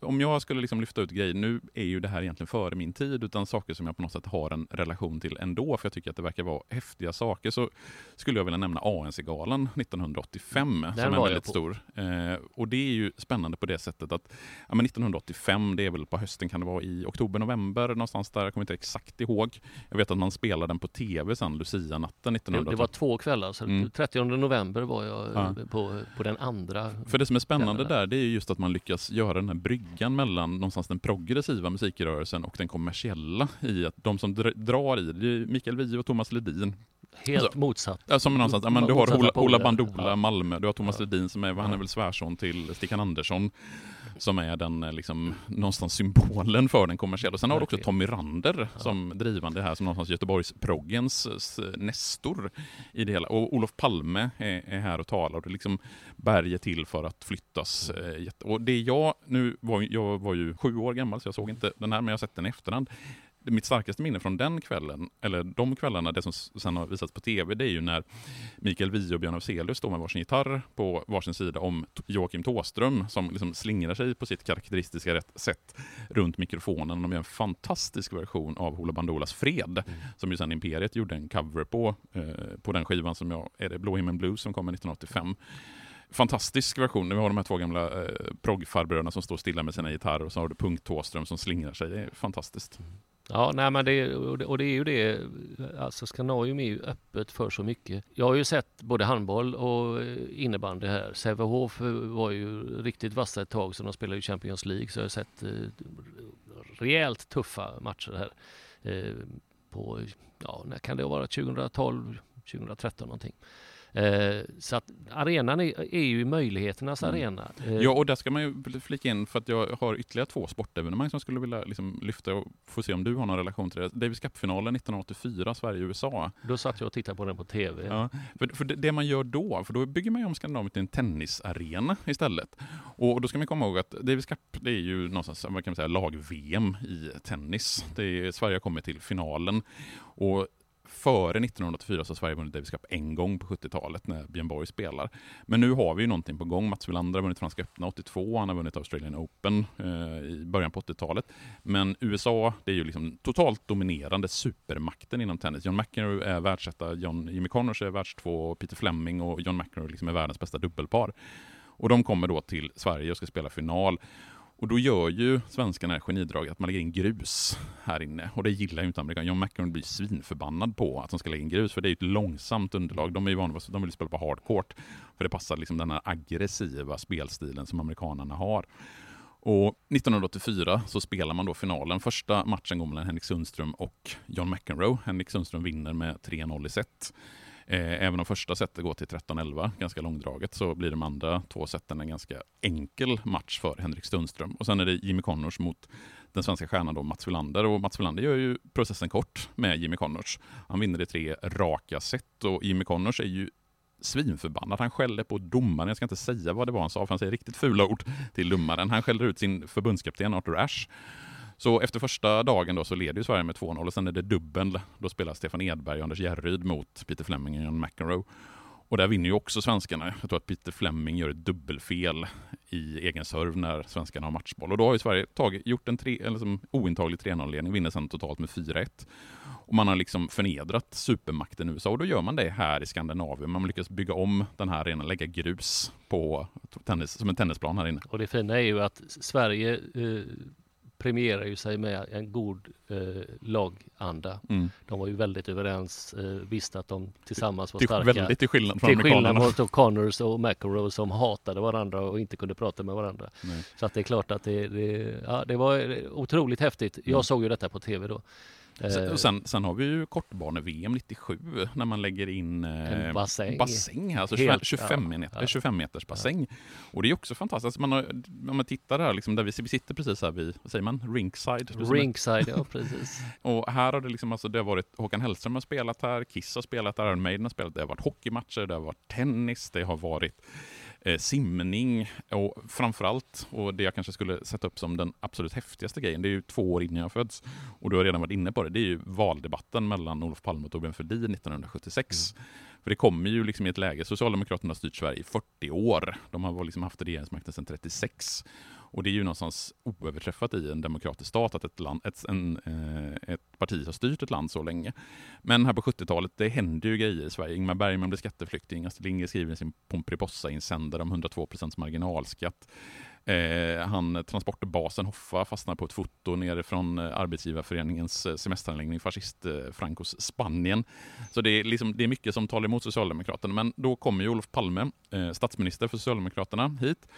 om 0.00 0.20
jag 0.20 0.42
skulle 0.42 0.60
liksom 0.60 0.80
lyfta 0.80 1.00
ut 1.00 1.10
grejer, 1.10 1.34
nu 1.34 1.60
är 1.74 1.84
ju 1.84 2.00
det 2.00 2.08
här 2.08 2.22
egentligen 2.22 2.46
före 2.46 2.74
min 2.74 2.92
tid, 2.92 3.24
utan 3.24 3.46
saker 3.46 3.74
som 3.74 3.86
jag 3.86 3.96
på 3.96 4.02
något 4.02 4.12
sätt 4.12 4.26
har 4.26 4.50
en 4.50 4.66
relation 4.70 5.20
till 5.20 5.36
ändå, 5.40 5.76
för 5.76 5.86
jag 5.86 5.92
tycker 5.92 6.10
att 6.10 6.16
det 6.16 6.22
verkar 6.22 6.42
vara 6.42 6.62
häftiga 6.70 7.12
saker, 7.12 7.50
så 7.50 7.70
skulle 8.16 8.40
jag 8.40 8.44
vilja 8.44 8.56
nämna 8.58 8.80
ANC-galan 8.80 9.68
1985, 9.76 10.80
Den 10.80 10.94
som 10.96 11.14
är 11.14 11.22
väldigt 11.22 11.46
stor. 11.46 11.76
Eh, 11.94 12.38
och 12.54 12.68
det 12.68 12.76
är 12.76 12.92
ju 12.94 13.12
spännande 13.16 13.56
på 13.56 13.66
det 13.66 13.78
sättet 13.78 14.12
att 14.12 14.22
ja, 14.68 14.74
men 14.74 14.86
1985, 14.86 15.76
det 15.76 15.86
är 15.86 15.90
väl 15.90 16.06
på 16.06 16.16
hösten, 16.18 16.48
kan 16.48 16.60
det 16.60 16.66
vara 16.66 16.82
i 16.82 17.04
oktober, 17.06 17.38
november, 17.38 17.88
någonstans 17.88 18.30
där, 18.30 18.44
jag 18.44 18.54
kommer 18.54 18.62
inte 18.62 18.74
exakt 18.74 19.20
ihåg. 19.20 19.58
Jag 19.88 19.96
vet 19.96 20.10
att 20.10 20.18
man 20.18 20.30
spelade 20.30 20.70
den 20.70 20.78
på 20.78 20.88
tv 20.88 21.36
sen, 21.36 21.58
Lucia-natten 21.58 22.32
Det, 22.32 22.36
1985. 22.36 22.70
det 22.70 22.76
var 22.76 22.86
två 22.86 23.18
kvällar, 23.18 23.52
så 23.52 23.64
Mm. 23.66 23.90
30 23.90 24.24
november 24.24 24.82
var 24.82 25.04
jag 25.04 25.28
Ja. 25.34 25.54
eh, 25.60 25.66
på, 25.66 26.00
på 26.16 26.22
den 26.22 26.36
andra. 26.36 26.90
För 27.06 27.18
det 27.18 27.26
som 27.26 27.36
är 27.36 27.40
spännande 27.40 27.84
där, 27.84 28.06
det 28.06 28.16
är 28.16 28.20
ju 28.24 28.32
just 28.32 28.50
att 28.50 28.58
man 28.58 28.72
lyckas 28.72 29.10
göra 29.10 29.32
den 29.34 29.48
här 29.48 29.54
bryggan 29.78 30.16
mellan 30.16 30.52
någonstans 30.52 30.88
den 30.88 30.98
progressiva 30.98 31.70
musikrörelsen 31.70 32.44
och 32.44 32.54
den 32.58 32.68
kommersiella 32.68 33.48
i 33.60 33.86
att 33.86 33.94
de 33.96 34.18
som 34.18 34.34
dr- 34.34 34.54
drar 34.54 34.98
i 34.98 35.02
det, 35.02 35.12
det 35.12 35.26
är 35.42 35.46
Mikael 35.46 35.76
Wiehe 35.76 35.98
och 35.98 36.06
Thomas 36.06 36.32
Ledin. 36.32 36.76
Helt 37.26 37.42
Alltså, 37.42 37.58
motsatt. 37.58 38.00
Ja, 38.06 38.18
som 38.18 38.34
någonstans, 38.34 38.64
ja, 38.64 38.70
men 38.70 38.86
du 38.86 38.92
har 38.92 39.02
Ola, 39.02 39.16
Ola 39.18 39.32
poler. 39.32 39.58
Bandula, 39.58 40.08
Ja. 40.08 40.16
Malmö, 40.16 40.58
du 40.58 40.66
har 40.66 40.72
Thomas 40.72 40.96
Ja. 41.00 41.04
Ledin 41.04 41.28
som 41.28 41.44
är, 41.44 41.52
han 41.54 41.72
är 41.72 41.76
väl 41.76 41.88
svärson 41.88 42.36
till 42.36 42.74
Stickan 42.74 43.00
Andersson, 43.00 43.50
som 44.18 44.38
är 44.38 44.56
den 44.56 44.82
eh, 44.82 44.92
liksom, 44.92 45.34
någonstans 45.46 45.94
symbolen 45.94 46.68
för 46.68 46.86
den 46.86 46.96
kommersiella. 46.96 47.34
Och 47.34 47.40
sen 47.40 47.50
har 47.50 47.58
du 47.60 47.64
också. 47.64 47.76
Tommy 47.78 48.06
Rander 48.06 48.68
som 48.76 49.12
drivande 49.14 49.62
här, 49.62 49.74
som 49.74 49.84
någonstans 49.84 50.08
Göteborgsproggens 50.08 51.26
s- 51.26 51.60
nestor 51.76 52.50
i 52.92 53.04
det 53.04 53.12
hela. 53.12 53.28
Och 53.28 53.54
Olof 53.54 53.76
Palme 53.76 54.30
är, 54.38 54.62
är 54.68 54.80
här 54.80 55.00
och 55.00 55.06
talar 55.06 55.36
och 55.36 55.42
det 55.42 55.50
liksom 55.50 55.78
berget 56.16 56.62
till 56.62 56.86
för 56.86 57.04
att 57.04 57.24
flyttas. 57.24 57.90
Eh, 57.90 58.28
och 58.44 58.60
det 58.60 58.80
jag, 58.80 59.14
nu 59.26 59.56
var, 59.60 59.86
jag 59.90 60.18
var 60.18 60.34
ju 60.34 60.56
sju 60.56 60.76
år 60.76 60.94
gammal 60.94 61.20
så 61.20 61.28
jag 61.28 61.34
såg 61.34 61.50
inte 61.50 61.72
den 61.76 61.92
här, 61.92 62.00
men 62.00 62.06
jag 62.08 62.12
har 62.12 62.18
sett 62.18 62.34
den 62.34 62.46
i 62.46 62.48
efterhand 62.48 62.90
mitt 63.50 63.64
starkaste 63.64 64.02
minne 64.02 64.20
från 64.20 64.36
den 64.36 64.60
kvällen, 64.60 65.08
eller 65.20 65.42
de 65.44 65.76
kvällarna, 65.76 66.12
det 66.12 66.22
som 66.22 66.32
sen 66.32 66.76
har 66.76 66.86
visats 66.86 67.12
på 67.12 67.20
tv, 67.20 67.54
det 67.54 67.64
är 67.64 67.68
ju 67.68 67.80
när 67.80 68.04
Mikael 68.56 68.90
Wiehe 68.90 69.14
och 69.14 69.20
Björn 69.20 69.34
Afzelius 69.34 69.78
står 69.78 69.90
med 69.90 70.00
varsin 70.00 70.18
gitarr 70.18 70.62
på 70.74 71.04
varsin 71.08 71.34
sida 71.34 71.60
om 71.60 71.86
Joakim 72.06 72.42
Tåström 72.42 73.08
som 73.08 73.30
liksom 73.30 73.54
slingrar 73.54 73.94
sig 73.94 74.14
på 74.14 74.26
sitt 74.26 74.44
karaktäristiska 74.44 75.20
sätt 75.34 75.76
runt 76.10 76.38
mikrofonen. 76.38 77.02
De 77.02 77.12
gör 77.12 77.18
en 77.18 77.24
fantastisk 77.24 78.12
version 78.12 78.56
av 78.56 78.76
Hoola 78.76 78.92
Bandoolas 78.92 79.32
Fred, 79.32 79.82
mm. 79.86 80.00
som 80.16 80.30
ju 80.30 80.36
sen 80.36 80.52
Imperiet 80.52 80.96
gjorde 80.96 81.14
en 81.14 81.28
cover 81.28 81.64
på, 81.64 81.94
eh, 82.12 82.22
på 82.62 82.72
den 82.72 82.84
skivan 82.84 83.14
som 83.14 83.30
jag, 83.30 83.48
är 83.58 83.68
det 83.68 83.78
Blå 83.78 83.96
himmel 83.96 84.14
blues 84.14 84.40
som 84.40 84.52
kommer 84.52 84.72
1985 84.72 85.36
fantastisk 86.10 86.78
version. 86.78 87.08
Vi 87.08 87.14
har 87.14 87.28
de 87.28 87.36
här 87.36 87.44
två 87.44 87.56
gamla 87.56 88.02
eh, 88.02 88.08
proggfarbröderna 88.42 89.10
som 89.10 89.22
står 89.22 89.36
stilla 89.36 89.62
med 89.62 89.74
sina 89.74 89.90
gitarrer 89.90 90.24
och 90.24 90.32
så 90.32 90.40
har 90.40 90.48
du 90.48 90.54
Punkt 90.54 90.84
Tåström 90.84 91.26
som 91.26 91.38
slingrar 91.38 91.72
sig. 91.72 91.88
Det 91.88 92.00
är 92.00 92.10
fantastiskt. 92.12 92.80
Ja, 93.28 93.52
nej, 93.54 93.70
men 93.70 93.84
det, 93.84 94.14
och 94.44 94.58
det 94.58 94.64
är 94.64 94.72
ju 94.72 94.84
det, 94.84 95.20
alltså 95.78 96.06
Skandinavium 96.06 96.60
är 96.60 96.64
ju 96.64 96.82
öppet 96.82 97.30
för 97.30 97.50
så 97.50 97.62
mycket. 97.62 98.04
Jag 98.14 98.26
har 98.26 98.34
ju 98.34 98.44
sett 98.44 98.82
både 98.82 99.04
handboll 99.04 99.54
och 99.54 100.02
eh, 100.02 100.16
innebandy 100.30 100.86
här. 100.86 101.12
Sävehof 101.14 101.80
eh, 101.80 101.86
var 101.92 102.30
ju 102.30 102.82
riktigt 102.82 103.14
vassa 103.14 103.42
ett 103.42 103.48
tag, 103.48 103.74
så 103.74 103.82
de 103.82 103.92
spelade 103.92 104.16
ju 104.16 104.22
Champions 104.22 104.66
League, 104.66 104.88
så 104.88 104.98
jag 104.98 105.04
har 105.04 105.08
sett 105.08 105.42
eh, 105.42 105.50
rejält 106.78 107.28
tuffa 107.28 107.80
matcher 107.80 108.12
här. 108.12 108.32
Eh, 108.92 109.14
på, 109.70 110.00
ja, 110.38 110.62
när 110.66 110.78
kan 110.78 110.96
det 110.96 111.04
vara? 111.04 111.26
2012, 111.26 112.18
2013 112.52 113.08
någonting. 113.08 113.34
Eh, 113.96 114.44
så 114.58 114.76
att 114.76 114.90
arenan 115.10 115.60
är, 115.60 115.94
är 115.94 116.04
ju 116.04 116.24
möjligheternas 116.24 117.02
mm. 117.02 117.14
arena. 117.14 117.52
Eh, 117.66 117.74
ja, 117.74 117.90
och 117.90 118.06
där 118.06 118.14
ska 118.14 118.30
man 118.30 118.42
ju 118.42 118.80
flika 118.80 119.08
in 119.08 119.26
för 119.26 119.38
att 119.38 119.48
jag 119.48 119.66
har 119.80 119.96
ytterligare 120.00 120.26
två 120.26 120.46
sportevenemang 120.46 121.10
som 121.10 121.16
jag 121.16 121.22
skulle 121.22 121.40
vilja 121.40 121.64
liksom 121.64 122.00
lyfta 122.02 122.34
och 122.34 122.46
få 122.66 122.82
se 122.82 122.92
om 122.92 123.04
du 123.04 123.14
har 123.14 123.26
någon 123.26 123.36
relation 123.36 123.70
till 123.70 123.80
det. 123.80 123.88
Davis 123.88 124.20
Cup-finalen 124.20 124.76
1984, 124.76 125.54
Sverige-USA. 125.54 126.30
Då 126.42 126.56
satt 126.56 126.80
jag 126.80 126.86
och 126.86 126.92
tittade 126.92 127.16
på 127.16 127.24
den 127.24 127.36
på 127.36 127.44
TV. 127.44 127.86
Ja, 127.86 128.08
för, 128.38 128.48
för 128.54 128.64
det, 128.64 128.74
det 128.74 128.92
man 128.92 129.06
gör 129.06 129.24
då, 129.24 129.64
för 129.64 129.72
då 129.72 129.86
bygger 129.86 130.10
man 130.10 130.20
ju 130.20 130.26
om 130.26 130.34
Skandinavien 130.34 130.70
till 130.70 130.80
en 130.80 130.88
tennisarena 130.88 131.96
istället. 132.04 132.56
Och 132.96 133.20
då 133.20 133.28
ska 133.28 133.38
man 133.38 133.46
komma 133.46 133.66
ihåg 133.66 133.78
att 133.78 133.90
Davis 133.90 134.26
Cup, 134.26 134.38
det 134.60 134.70
är 134.70 134.80
ju 134.80 135.08
någonstans, 135.08 135.44
vad 135.48 135.64
kan 135.64 135.70
man 135.70 135.76
säga, 135.76 135.88
lag-VM 135.88 136.76
i 136.82 137.10
tennis. 137.24 137.84
Det 137.96 138.04
är, 138.04 138.30
Sverige 138.32 138.54
har 138.54 138.60
kommit 138.60 138.84
till 138.84 139.00
finalen. 139.00 139.62
Och 139.98 140.46
före 140.88 141.38
1984 141.38 142.04
så 142.04 142.10
har 142.10 142.16
Sverige 142.16 142.34
vunnit 142.34 142.52
Davis 142.52 142.70
Cup 142.70 142.84
en 142.88 143.14
gång 143.14 143.38
på 143.38 143.46
70-talet 143.46 144.06
när 144.06 144.26
Björn 144.26 144.48
Borg 144.48 144.66
spelar. 144.66 145.10
Men 145.46 145.60
nu 145.60 145.70
har 145.70 145.94
vi 145.94 146.02
ju 146.02 146.06
någonting 146.06 146.38
på 146.38 146.44
gång. 146.44 146.68
Mats 146.68 146.88
Wilander 146.88 147.18
har 147.18 147.22
vunnit 147.22 147.38
Franska 147.38 147.62
öppna 147.62 147.86
82, 147.86 148.38
han 148.38 148.48
har 148.48 148.56
vunnit 148.56 148.76
Australian 148.76 149.16
Open 149.16 149.66
eh, 149.78 150.18
i 150.24 150.44
början 150.46 150.70
på 150.70 150.80
80-talet. 150.80 151.24
Men 151.62 151.96
USA, 152.00 152.54
det 152.64 152.70
är 152.70 152.74
ju 152.74 152.84
liksom 152.84 153.18
totalt 153.22 153.68
dominerande 153.68 154.28
supermakten 154.28 155.20
inom 155.20 155.38
tennis. 155.38 155.64
John 155.64 155.76
McEnroe 155.76 156.24
är 156.24 156.40
världsetta, 156.40 156.94
John, 156.94 157.28
Jimmy 157.28 157.48
Connors 157.48 157.82
är 157.82 157.90
världstvå, 157.90 158.54
Peter 158.54 158.76
Fleming 158.76 159.20
och 159.20 159.40
John 159.40 159.56
McEnroe 159.56 159.90
liksom 159.90 160.08
är 160.08 160.12
världens 160.12 160.40
bästa 160.40 160.58
dubbelpar. 160.58 161.12
Och 161.78 161.88
de 161.88 162.04
kommer 162.04 162.28
då 162.28 162.40
till 162.40 162.72
Sverige 162.76 163.10
och 163.10 163.16
ska 163.16 163.26
spela 163.26 163.50
final. 163.50 163.98
Och 164.58 164.68
då 164.68 164.78
gör 164.78 165.08
ju 165.08 165.40
svenskarna 165.48 165.94
det 165.94 166.00
här 166.00 166.06
genidraget 166.06 166.52
att 166.52 166.58
man 166.58 166.66
lägger 166.66 166.80
in 166.80 166.92
grus 166.92 167.58
här 167.82 168.02
inne. 168.02 168.30
Och 168.34 168.42
det 168.42 168.50
gillar 168.50 168.82
ju 168.82 168.86
inte 168.86 169.00
amerikanerna. 169.00 169.28
John 169.28 169.38
McEnroe 169.38 169.72
blir 169.72 169.82
svinförbannad 169.82 170.76
på 170.76 171.00
att 171.00 171.10
de 171.10 171.18
ska 171.18 171.30
lägga 171.30 171.42
in 171.42 171.48
grus, 171.48 171.72
för 171.72 171.80
det 171.80 171.86
är 171.86 171.90
ju 171.90 171.94
ett 171.94 172.02
långsamt 172.02 172.74
underlag. 172.74 173.12
De 173.12 173.26
är 173.26 173.30
ju 173.30 173.36
vana 173.36 173.60
de 173.68 173.82
vill 173.82 173.92
spela 173.92 174.10
på 174.10 174.18
hardcourt, 174.18 174.74
för 175.16 175.24
det 175.24 175.30
passar 175.30 175.56
liksom 175.56 175.78
den 175.78 175.90
här 175.90 176.00
aggressiva 176.04 176.98
spelstilen 176.98 177.66
som 177.66 177.80
amerikanerna 177.80 178.34
har. 178.34 178.66
Och 179.40 179.68
1984 179.68 180.82
så 180.86 181.00
spelar 181.00 181.34
man 181.34 181.46
då 181.46 181.54
finalen. 181.54 182.00
Första 182.00 182.44
matchen 182.44 182.78
går 182.78 182.86
mellan 182.86 183.06
Henrik 183.06 183.24
Sundström 183.24 183.74
och 183.74 184.10
John 184.26 184.50
McEnroe. 184.50 184.98
Henrik 185.04 185.30
Sundström 185.30 185.62
vinner 185.62 185.92
med 185.92 186.16
3-0 186.16 186.66
i 186.66 186.68
set. 186.68 187.12
Eh, 187.68 188.04
även 188.04 188.20
om 188.20 188.26
första 188.26 188.54
setet 188.54 188.84
går 188.84 188.94
till 188.94 189.06
13-11, 189.06 189.70
ganska 189.78 190.00
långdraget, 190.00 190.54
så 190.54 190.74
blir 190.74 190.90
de 190.90 191.02
andra 191.02 191.42
två 191.48 191.66
seten 191.66 192.00
en 192.00 192.08
ganska 192.08 192.42
enkel 192.62 193.20
match 193.24 193.60
för 193.60 193.76
Henrik 193.78 194.04
Sundström. 194.04 194.50
Och 194.50 194.66
sen 194.66 194.80
är 194.80 194.84
det 194.84 194.92
Jimmy 194.92 195.22
Connors 195.22 195.58
mot 195.58 195.88
den 196.32 196.42
svenska 196.42 196.68
stjärnan 196.68 196.94
då 196.94 197.02
Mats 197.02 197.28
Wilander. 197.28 197.66
Och 197.66 197.80
Mats 197.80 198.00
Wilander 198.00 198.22
gör 198.22 198.36
ju 198.36 198.58
processen 198.74 199.08
kort 199.08 199.48
med 199.54 199.78
Jimmy 199.78 199.96
Connors. 199.96 200.38
Han 200.68 200.80
vinner 200.80 201.00
i 201.00 201.06
tre 201.06 201.34
raka 201.42 202.00
set 202.00 202.44
och 202.44 202.64
Jimmy 202.64 202.84
Connors 202.84 203.20
är 203.20 203.24
ju 203.24 203.50
svinförbannad. 204.00 204.78
Han 204.78 204.90
skäller 204.90 205.24
på 205.24 205.38
domaren. 205.38 205.88
Jag 205.88 205.96
ska 205.96 206.04
inte 206.04 206.16
säga 206.16 206.52
vad 206.52 206.68
det 206.68 206.72
var 206.72 206.80
han 206.80 206.90
sa, 206.90 207.06
för 207.06 207.12
han 207.12 207.18
säger 207.18 207.32
riktigt 207.32 207.56
fula 207.56 207.84
ord 207.84 208.04
till 208.34 208.48
domaren. 208.48 208.90
Han 208.90 209.02
skäller 209.02 209.24
ut 209.24 209.38
sin 209.38 209.68
förbundskapten 209.68 210.34
Arthur 210.34 210.58
Ashe 210.58 210.88
så 211.56 211.80
efter 211.80 212.00
första 212.00 212.42
dagen 212.42 212.74
då 212.74 212.84
så 212.84 212.94
leder 212.94 213.20
ju 213.20 213.24
Sverige 213.24 213.42
med 213.42 213.56
2-0 213.56 213.86
och 213.86 213.92
sen 213.92 214.06
är 214.06 214.12
det 214.12 214.22
dubbel. 214.22 214.80
Då 214.98 215.08
spelar 215.08 215.34
Stefan 215.34 215.60
Edberg 215.60 215.98
och 215.98 216.04
Anders 216.04 216.20
Järryd 216.20 216.64
mot 216.64 217.06
Peter 217.06 217.24
Fleming 217.24 217.58
och 217.58 217.64
John 217.64 217.80
McEnroe. 217.80 218.24
Och 218.88 218.96
där 218.96 219.08
vinner 219.08 219.24
ju 219.24 219.32
också 219.32 219.62
svenskarna. 219.62 220.14
Jag 220.20 220.30
tror 220.30 220.36
att 220.36 220.46
Peter 220.46 220.72
Fleming 220.72 221.16
gör 221.16 221.30
ett 221.30 221.44
dubbelfel 221.44 222.26
i 222.70 222.98
egen 222.98 223.24
serv 223.24 223.56
när 223.56 223.82
svenskarna 223.82 224.26
har 224.26 224.30
matchboll. 224.30 224.72
Och 224.72 224.78
då 224.78 224.84
har 224.86 224.92
ju 224.92 224.98
Sverige 224.98 225.26
tagit, 225.26 225.66
gjort 225.66 225.88
en 225.88 225.96
tre, 225.96 226.20
eller 226.22 226.38
som 226.38 226.60
ointaglig 226.70 227.20
3-0-ledning, 227.20 227.72
vinner 227.72 227.90
sen 227.90 228.08
totalt 228.08 228.38
med 228.38 228.48
4-1. 228.48 229.06
Och 229.66 229.74
man 229.74 229.88
har 229.88 229.96
liksom 229.96 230.28
förnedrat 230.28 230.94
supermakten 230.94 231.68
USA 231.68 231.90
och 231.90 231.98
då 231.98 232.04
gör 232.04 232.22
man 232.22 232.36
det 232.36 232.50
här 232.50 232.82
i 232.82 232.86
Skandinavien. 232.86 233.50
Man 233.50 233.66
lyckas 233.66 233.90
bygga 233.90 234.14
om 234.14 234.44
den 234.56 234.68
här 234.68 234.80
arenan, 234.80 235.06
lägga 235.06 235.26
grus 235.26 235.92
på 236.08 236.48
tennis, 236.84 237.10
som 237.18 237.28
en 237.28 237.36
tennisplan 237.36 237.78
här 237.78 237.86
inne. 237.86 238.00
Och 238.08 238.18
det 238.18 238.26
fina 238.26 238.54
är 238.54 238.64
ju 238.64 238.82
att 238.82 239.02
Sverige 239.08 239.74
eh 239.74 240.24
premierar 240.98 241.44
ju 241.44 241.56
sig 241.56 241.78
med 241.78 242.06
en 242.12 242.32
god 242.32 242.68
eh, 242.88 242.98
laganda. 243.40 244.40
Mm. 244.48 244.70
De 244.86 244.98
var 244.98 245.06
ju 245.06 245.16
väldigt 245.16 245.48
överens, 245.48 246.14
eh, 246.14 246.24
visste 246.24 246.78
att 246.78 246.88
de 246.88 247.12
tillsammans 247.24 247.74
var 247.74 247.78
till, 247.78 247.88
starka. 247.88 248.12
Väldigt 248.12 248.38
till 248.38 248.48
skillnad 248.48 248.80
från 248.80 248.90
Till 248.90 249.02
skillnad 249.02 249.34
mot 249.34 249.70
Connors 249.70 250.20
och 250.20 250.40
McEnroe 250.40 250.90
som 250.90 251.10
hatade 251.10 251.60
varandra 251.60 252.00
och 252.00 252.20
inte 252.20 252.36
kunde 252.36 252.54
prata 252.54 252.82
med 252.82 252.94
varandra. 252.94 253.30
Nej. 253.40 253.64
Så 253.76 253.86
att 253.86 253.94
det 253.94 254.00
är 254.00 254.04
klart 254.04 254.30
att 254.30 254.42
det, 254.42 254.68
det, 254.68 255.14
ja, 255.26 255.44
det 255.44 255.56
var 255.56 256.02
otroligt 256.12 256.60
häftigt. 256.60 256.98
Jag 257.04 257.08
mm. 257.08 257.22
såg 257.22 257.42
ju 257.42 257.48
detta 257.48 257.68
på 257.68 257.80
tv 257.80 258.06
då. 258.06 258.22
Sen, 258.78 259.12
och 259.12 259.20
sen, 259.20 259.42
sen 259.44 259.64
har 259.64 259.74
vi 259.74 259.84
ju 259.84 260.06
kortbane-VM 260.06 260.92
97 260.92 261.38
när 261.74 261.84
man 261.84 262.02
lägger 262.02 262.28
in 262.28 262.64
eh, 262.64 263.12
bassäng. 263.12 263.58
bassäng 263.58 264.14
här, 264.14 264.20
alltså 264.20 264.36
Helt, 264.36 264.64
25, 264.64 265.12
ja, 265.12 265.18
meter, 265.18 265.40
ja. 265.40 265.46
25 265.46 265.76
meters 265.76 266.06
bassäng. 266.06 266.46
Ja. 266.50 266.56
Och 266.92 267.02
det 267.02 267.10
är 267.10 267.14
också 267.14 267.34
fantastiskt. 267.34 267.78
Man 267.78 267.92
har, 267.92 268.10
om 268.48 268.56
man 268.56 268.64
tittar 268.64 268.98
här, 268.98 269.14
liksom, 269.14 269.36
där 269.36 269.42
vi, 269.42 269.52
vi 269.62 269.68
sitter 269.68 269.94
precis 269.94 270.22
här 270.22 270.30
vid, 270.30 270.54
vad 270.62 270.70
säger 270.70 270.82
man, 270.82 271.14
rinkside? 271.14 271.90
Rinkside, 271.90 272.48
ja 272.48 272.64
precis. 272.64 273.20
och 273.42 273.72
här 273.72 273.92
har 273.92 274.00
det 274.00 274.08
liksom, 274.08 274.32
alltså, 274.32 274.48
det 274.48 274.58
har 274.58 274.64
varit, 274.64 274.94
Håkan 274.96 275.20
Hellström 275.20 275.54
har 275.54 275.60
spelat 275.60 276.02
här, 276.02 276.24
Kiss 276.24 276.54
har 276.54 276.62
spelat 276.62 276.98
här, 276.98 277.06
Iron 277.06 277.22
Maiden 277.22 277.44
har 277.44 277.50
spelat, 277.50 277.74
det 277.74 277.80
har 277.80 277.88
varit 277.88 278.04
hockeymatcher, 278.04 278.66
det 278.66 278.74
har 278.74 278.80
varit 278.80 279.08
tennis, 279.08 279.70
det 279.70 279.82
har 279.82 279.96
varit 279.96 280.40
eh, 281.06 281.18
simning 281.18 282.10
och 282.30 282.54
framförallt, 282.68 283.46
och 283.50 283.74
det 283.74 283.82
jag 283.82 283.94
kanske 283.94 284.12
skulle 284.12 284.44
sätta 284.44 284.66
upp 284.66 284.78
som 284.78 284.96
den 284.96 285.12
absolut 285.20 285.52
häftigaste 285.52 286.00
grejen, 286.00 286.22
det 286.22 286.28
är 286.28 286.30
ju 286.30 286.42
två 286.42 286.72
år 286.72 286.82
innan 286.82 286.96
jag 286.96 287.12
föds, 287.12 287.42
och 287.80 287.90
du 287.90 287.96
har 287.96 288.04
redan 288.04 288.20
varit 288.20 288.32
inne 288.32 288.52
på 288.52 288.62
det, 288.62 288.70
det 288.70 288.80
är 288.80 288.84
ju 288.84 289.00
valdebatten 289.04 289.88
mellan 289.88 290.22
Olof 290.22 290.42
Palme 290.42 290.66
och 290.66 290.72
Torbjörn 290.72 290.94
Fälldin 290.94 291.34
1976. 291.34 292.34
Mm. 292.36 292.46
För 292.82 292.90
det 292.90 292.96
kommer 292.96 293.30
ju 293.30 293.44
liksom 293.44 293.66
i 293.66 293.70
ett 293.70 293.78
läge, 293.78 294.04
Socialdemokraterna 294.04 294.70
har 294.70 294.74
styrt 294.74 294.96
Sverige 294.96 295.20
i 295.20 295.22
40 295.22 295.70
år, 295.70 296.16
de 296.30 296.44
har 296.44 296.64
liksom 296.64 296.82
haft 296.82 297.02
regeringsmakten 297.02 297.52
sedan 297.52 297.64
36. 297.64 298.44
Och 298.96 299.02
det 299.02 299.10
är 299.10 299.12
ju 299.12 299.24
någonstans 299.24 299.74
oöverträffat 299.82 300.54
i 300.54 300.70
en 300.70 300.80
demokratisk 300.80 301.28
stat 301.28 301.54
att 301.54 301.64
ett, 301.64 301.80
land, 301.80 302.00
ett, 302.04 302.24
en, 302.28 302.60
eh, 302.66 303.34
ett 303.34 303.58
parti 303.58 303.86
har 303.86 303.92
styrt 303.92 304.22
ett 304.22 304.30
land 304.30 304.50
så 304.50 304.62
länge. 304.62 304.92
Men 305.42 305.66
här 305.66 305.72
på 305.72 305.82
70-talet, 305.82 306.32
det 306.36 306.48
händer 306.48 306.88
ju 306.88 306.96
grejer 306.96 307.26
i 307.26 307.30
Sverige. 307.30 307.56
Ingmar 307.56 307.74
Bergman 307.74 308.10
blir 308.10 308.18
skatteflykting, 308.18 308.86
Astrid 308.86 309.04
Lindgren 309.04 309.28
skriver 309.28 309.54
sin 309.54 309.72
Pomperipossa-insändare 309.88 311.02
om 311.02 311.12
102% 311.12 311.72
marginalskatt. 311.76 312.68
Eh, 313.24 313.88
han, 313.88 314.24
transportbasen 314.24 315.06
Hoffa 315.06 315.44
fastnar 315.44 315.74
på 315.74 315.84
ett 315.84 315.92
foto 315.92 316.36
nere 316.36 316.62
från 316.62 316.98
eh, 316.98 317.18
Arbetsgivarföreningens 317.18 318.26
eh, 318.26 318.36
semesteranläggning 318.36 319.00
fascist-Francos 319.00 320.20
Spanien. 320.20 320.84
Så 321.32 321.40
det 321.40 321.50
är, 321.50 321.64
liksom, 321.64 321.96
det 321.96 322.04
är 322.04 322.08
mycket 322.08 322.34
som 322.34 322.48
talar 322.48 322.64
emot 322.64 322.82
Socialdemokraterna. 322.82 323.54
Men 323.54 323.72
då 323.76 323.96
kommer 323.96 324.24
ju 324.24 324.30
Olof 324.30 324.50
Palme, 324.50 324.90
eh, 325.10 325.32
statsminister 325.32 325.88
för 325.88 325.96
Socialdemokraterna, 325.96 326.78
hit 326.80 327.08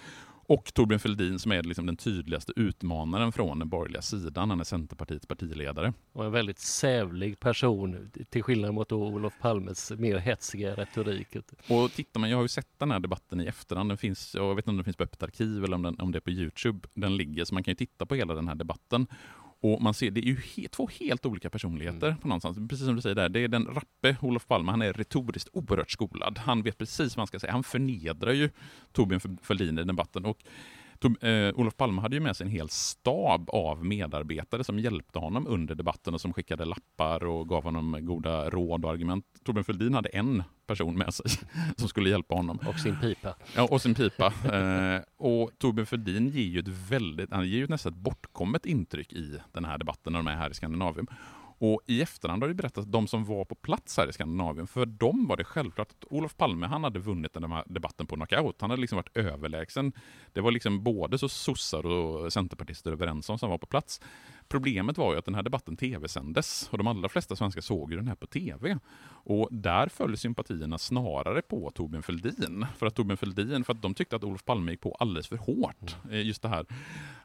och 0.49 0.75
Torbjörn 0.75 1.01
Fälldin 1.01 1.39
som 1.39 1.53
är 1.53 1.63
liksom 1.63 1.87
den 1.87 1.97
tydligaste 1.97 2.53
utmanaren 2.57 3.33
från 3.33 3.59
den 3.59 3.69
borgerliga 3.69 4.03
sidan. 4.03 4.51
Han 4.51 4.61
är 4.61 4.65
Centerpartiets 4.65 5.27
partiledare. 5.27 5.93
Och 6.13 6.25
en 6.25 6.33
väldigt 6.33 6.59
sävlig 6.59 7.41
person 7.41 8.11
till 8.31 8.43
skillnad 8.43 8.75
mot 8.75 8.93
Olof 8.93 9.33
Palmes 9.41 9.91
mer 9.91 10.17
hetsiga 10.17 10.75
retorik. 10.75 11.37
Och 11.69 11.93
tittar 11.93 12.21
man, 12.21 12.31
jag 12.31 12.37
har 12.37 12.45
ju 12.45 12.49
sett 12.49 12.79
den 12.79 12.91
här 12.91 13.01
debatten 13.01 13.41
i 13.41 13.47
efterhand. 13.47 13.91
Den 13.91 13.99
finns, 13.99 14.35
jag 14.35 14.55
vet 14.55 14.63
inte 14.63 14.71
om 14.71 14.77
den 14.77 14.85
finns 14.85 14.97
på 14.97 15.03
öppet 15.03 15.23
arkiv 15.23 15.65
eller 15.65 15.75
om, 15.75 15.83
den, 15.83 16.01
om 16.01 16.13
det 16.13 16.19
är 16.19 16.21
på 16.21 16.31
Youtube. 16.31 16.89
Den 16.95 17.17
ligger, 17.17 17.45
så 17.45 17.55
man 17.55 17.65
kan 17.65 17.73
ju 17.73 17.77
titta 17.77 18.07
på 18.07 18.15
hela 18.15 18.35
den 18.35 18.49
här 18.49 18.55
debatten. 18.55 19.07
Och 19.61 19.83
man 19.83 19.95
ser, 19.95 20.11
det 20.11 20.21
är 20.21 20.25
ju 20.25 20.37
he 20.57 20.69
två 20.69 20.89
helt 21.01 21.27
olika 21.27 21.51
personligheter 21.51 22.07
mm. 22.07 22.19
på 22.19 22.29
någonstans. 22.29 22.59
Precis 22.69 22.87
som 22.87 22.97
du 22.97 23.03
säger 23.03 23.15
där, 23.15 23.29
det 23.29 23.41
är 23.41 23.49
den 23.49 23.67
rappe 23.67 24.17
Olof 24.23 24.47
Palme, 24.47 24.71
han 24.71 24.83
är 24.83 24.93
retoriskt 24.93 25.49
oerhört 25.53 25.91
skolad. 25.91 26.39
Han 26.39 26.63
vet 26.63 26.79
precis 26.79 27.17
vad 27.17 27.21
han 27.21 27.27
ska 27.27 27.39
säga. 27.39 27.53
Han 27.53 27.65
förnedrar 27.65 28.33
ju 28.33 28.51
Torbjörn 28.93 29.39
Fälldin 29.43 29.79
i 29.79 29.85
debatten. 29.85 30.25
Och 30.25 30.39
Eh, 31.05 31.55
Olof 31.55 31.77
Palme 31.77 32.01
hade 32.01 32.17
ju 32.17 32.21
med 32.21 32.37
sig 32.37 32.45
en 32.45 32.51
hel 32.51 32.69
stab 32.69 33.51
av 33.51 33.85
medarbetare 33.85 34.65
som 34.65 34.79
hjälpte 34.79 35.19
honom 35.19 35.47
under 35.47 35.75
debatten 35.75 36.15
och 36.15 36.21
som 36.21 36.33
skickade 36.33 36.65
lappar 36.65 37.25
och 37.25 37.49
gav 37.49 37.65
honom 37.65 37.97
goda 38.01 38.51
råd 38.51 38.85
och 38.85 38.91
argument. 38.91 39.25
Torbjörn 39.45 39.65
Fälldin 39.65 39.95
hade 39.95 40.09
en 40.09 40.43
person 40.67 40.99
med 40.99 41.15
sig 41.15 41.27
som 41.77 41.89
skulle 41.89 42.11
hjälpa 42.11 42.35
honom. 42.35 42.59
Och 42.69 42.79
sin 42.79 43.01
pipa. 43.01 43.35
Ja, 43.57 43.69
och 43.71 43.83
sin 43.83 43.95
pipa. 43.95 44.27
Eh, 44.27 45.03
och 45.17 45.51
Torbjörn 45.59 45.87
Fälldin 45.87 46.29
ger 46.29 46.45
ju 46.45 46.59
ett 46.59 46.69
väldigt, 46.69 47.31
han 47.33 47.49
ger 47.49 47.59
ju 47.59 47.67
nästan 47.67 47.93
ett 47.93 47.99
bortkommet 47.99 48.67
intryck 48.67 49.13
i 49.13 49.39
den 49.53 49.65
här 49.65 49.79
debatten 49.79 50.13
när 50.13 50.19
de 50.19 50.27
är 50.27 50.37
här 50.37 50.51
i 50.51 50.55
Skandinavien. 50.55 51.07
Och 51.59 51.81
i 51.87 52.03
efterhand 52.03 52.43
har 52.43 52.49
det 52.49 52.55
berättats, 52.55 52.87
att 52.87 52.93
de 52.93 53.07
som 53.07 53.25
var 53.25 53.45
på 53.45 53.55
plats 53.55 53.97
här 53.97 54.09
i 54.09 54.13
Skandinavien, 54.13 54.67
för 54.67 54.87
dem 54.87 55.27
var 55.27 55.37
det 55.37 55.45
självklart 55.45 55.91
att 55.91 56.05
Olof 56.11 56.37
Palme, 56.37 56.67
han 56.67 56.85
hade 56.85 56.99
vunnit 56.99 57.33
den 57.33 57.53
här 57.53 57.65
debatten 57.67 58.07
på 58.07 58.17
knockout. 58.17 58.61
Han 58.61 58.71
hade 58.71 58.81
liksom 58.81 58.97
varit 58.97 59.17
överlägsen. 59.17 59.93
Det 60.33 60.41
var 60.41 60.51
liksom 60.51 60.83
både 60.83 61.19
så 61.19 61.29
sossar 61.29 61.87
och 61.87 62.33
centerpartister 62.33 62.93
överens 62.93 63.29
om 63.31 63.39
som 63.39 63.51
var 63.51 63.59
på 63.59 63.67
plats. 63.67 64.01
Problemet 64.49 64.99
var 64.99 65.13
ju 65.13 65.19
att 65.19 65.25
den 65.25 65.35
här 65.35 65.43
debatten 65.43 65.77
tv-sändes 65.77 66.69
och 66.73 66.79
de 66.79 66.87
allra 66.87 67.09
flesta 67.09 67.37
svenskar 67.37 67.61
såg 67.61 67.91
ju 67.91 67.97
den 67.97 68.09
här 68.09 68.15
på 68.15 68.27
tv. 68.27 68.79
Och 69.09 69.49
där 69.51 69.89
föll 69.89 70.17
sympatierna 70.17 70.79
snarare 70.79 71.43
på 71.43 71.71
Torbjörn 71.71 72.03
Fälldin. 72.03 72.67
För 72.77 72.87
att 72.87 72.95
Torbjörn 72.95 73.17
Fälldin, 73.17 73.65
för 73.65 73.73
att 73.73 73.83
de 73.83 73.95
tyckte 73.95 74.17
att 74.17 74.25
Olof 74.25 74.45
Palme 74.45 74.71
gick 74.71 74.81
på 74.81 74.93
alldeles 74.93 75.29
för 75.29 75.37
hårt. 75.37 75.97
Eh, 76.11 76.27
just 76.27 76.43
det 76.43 76.49
här 76.49 76.67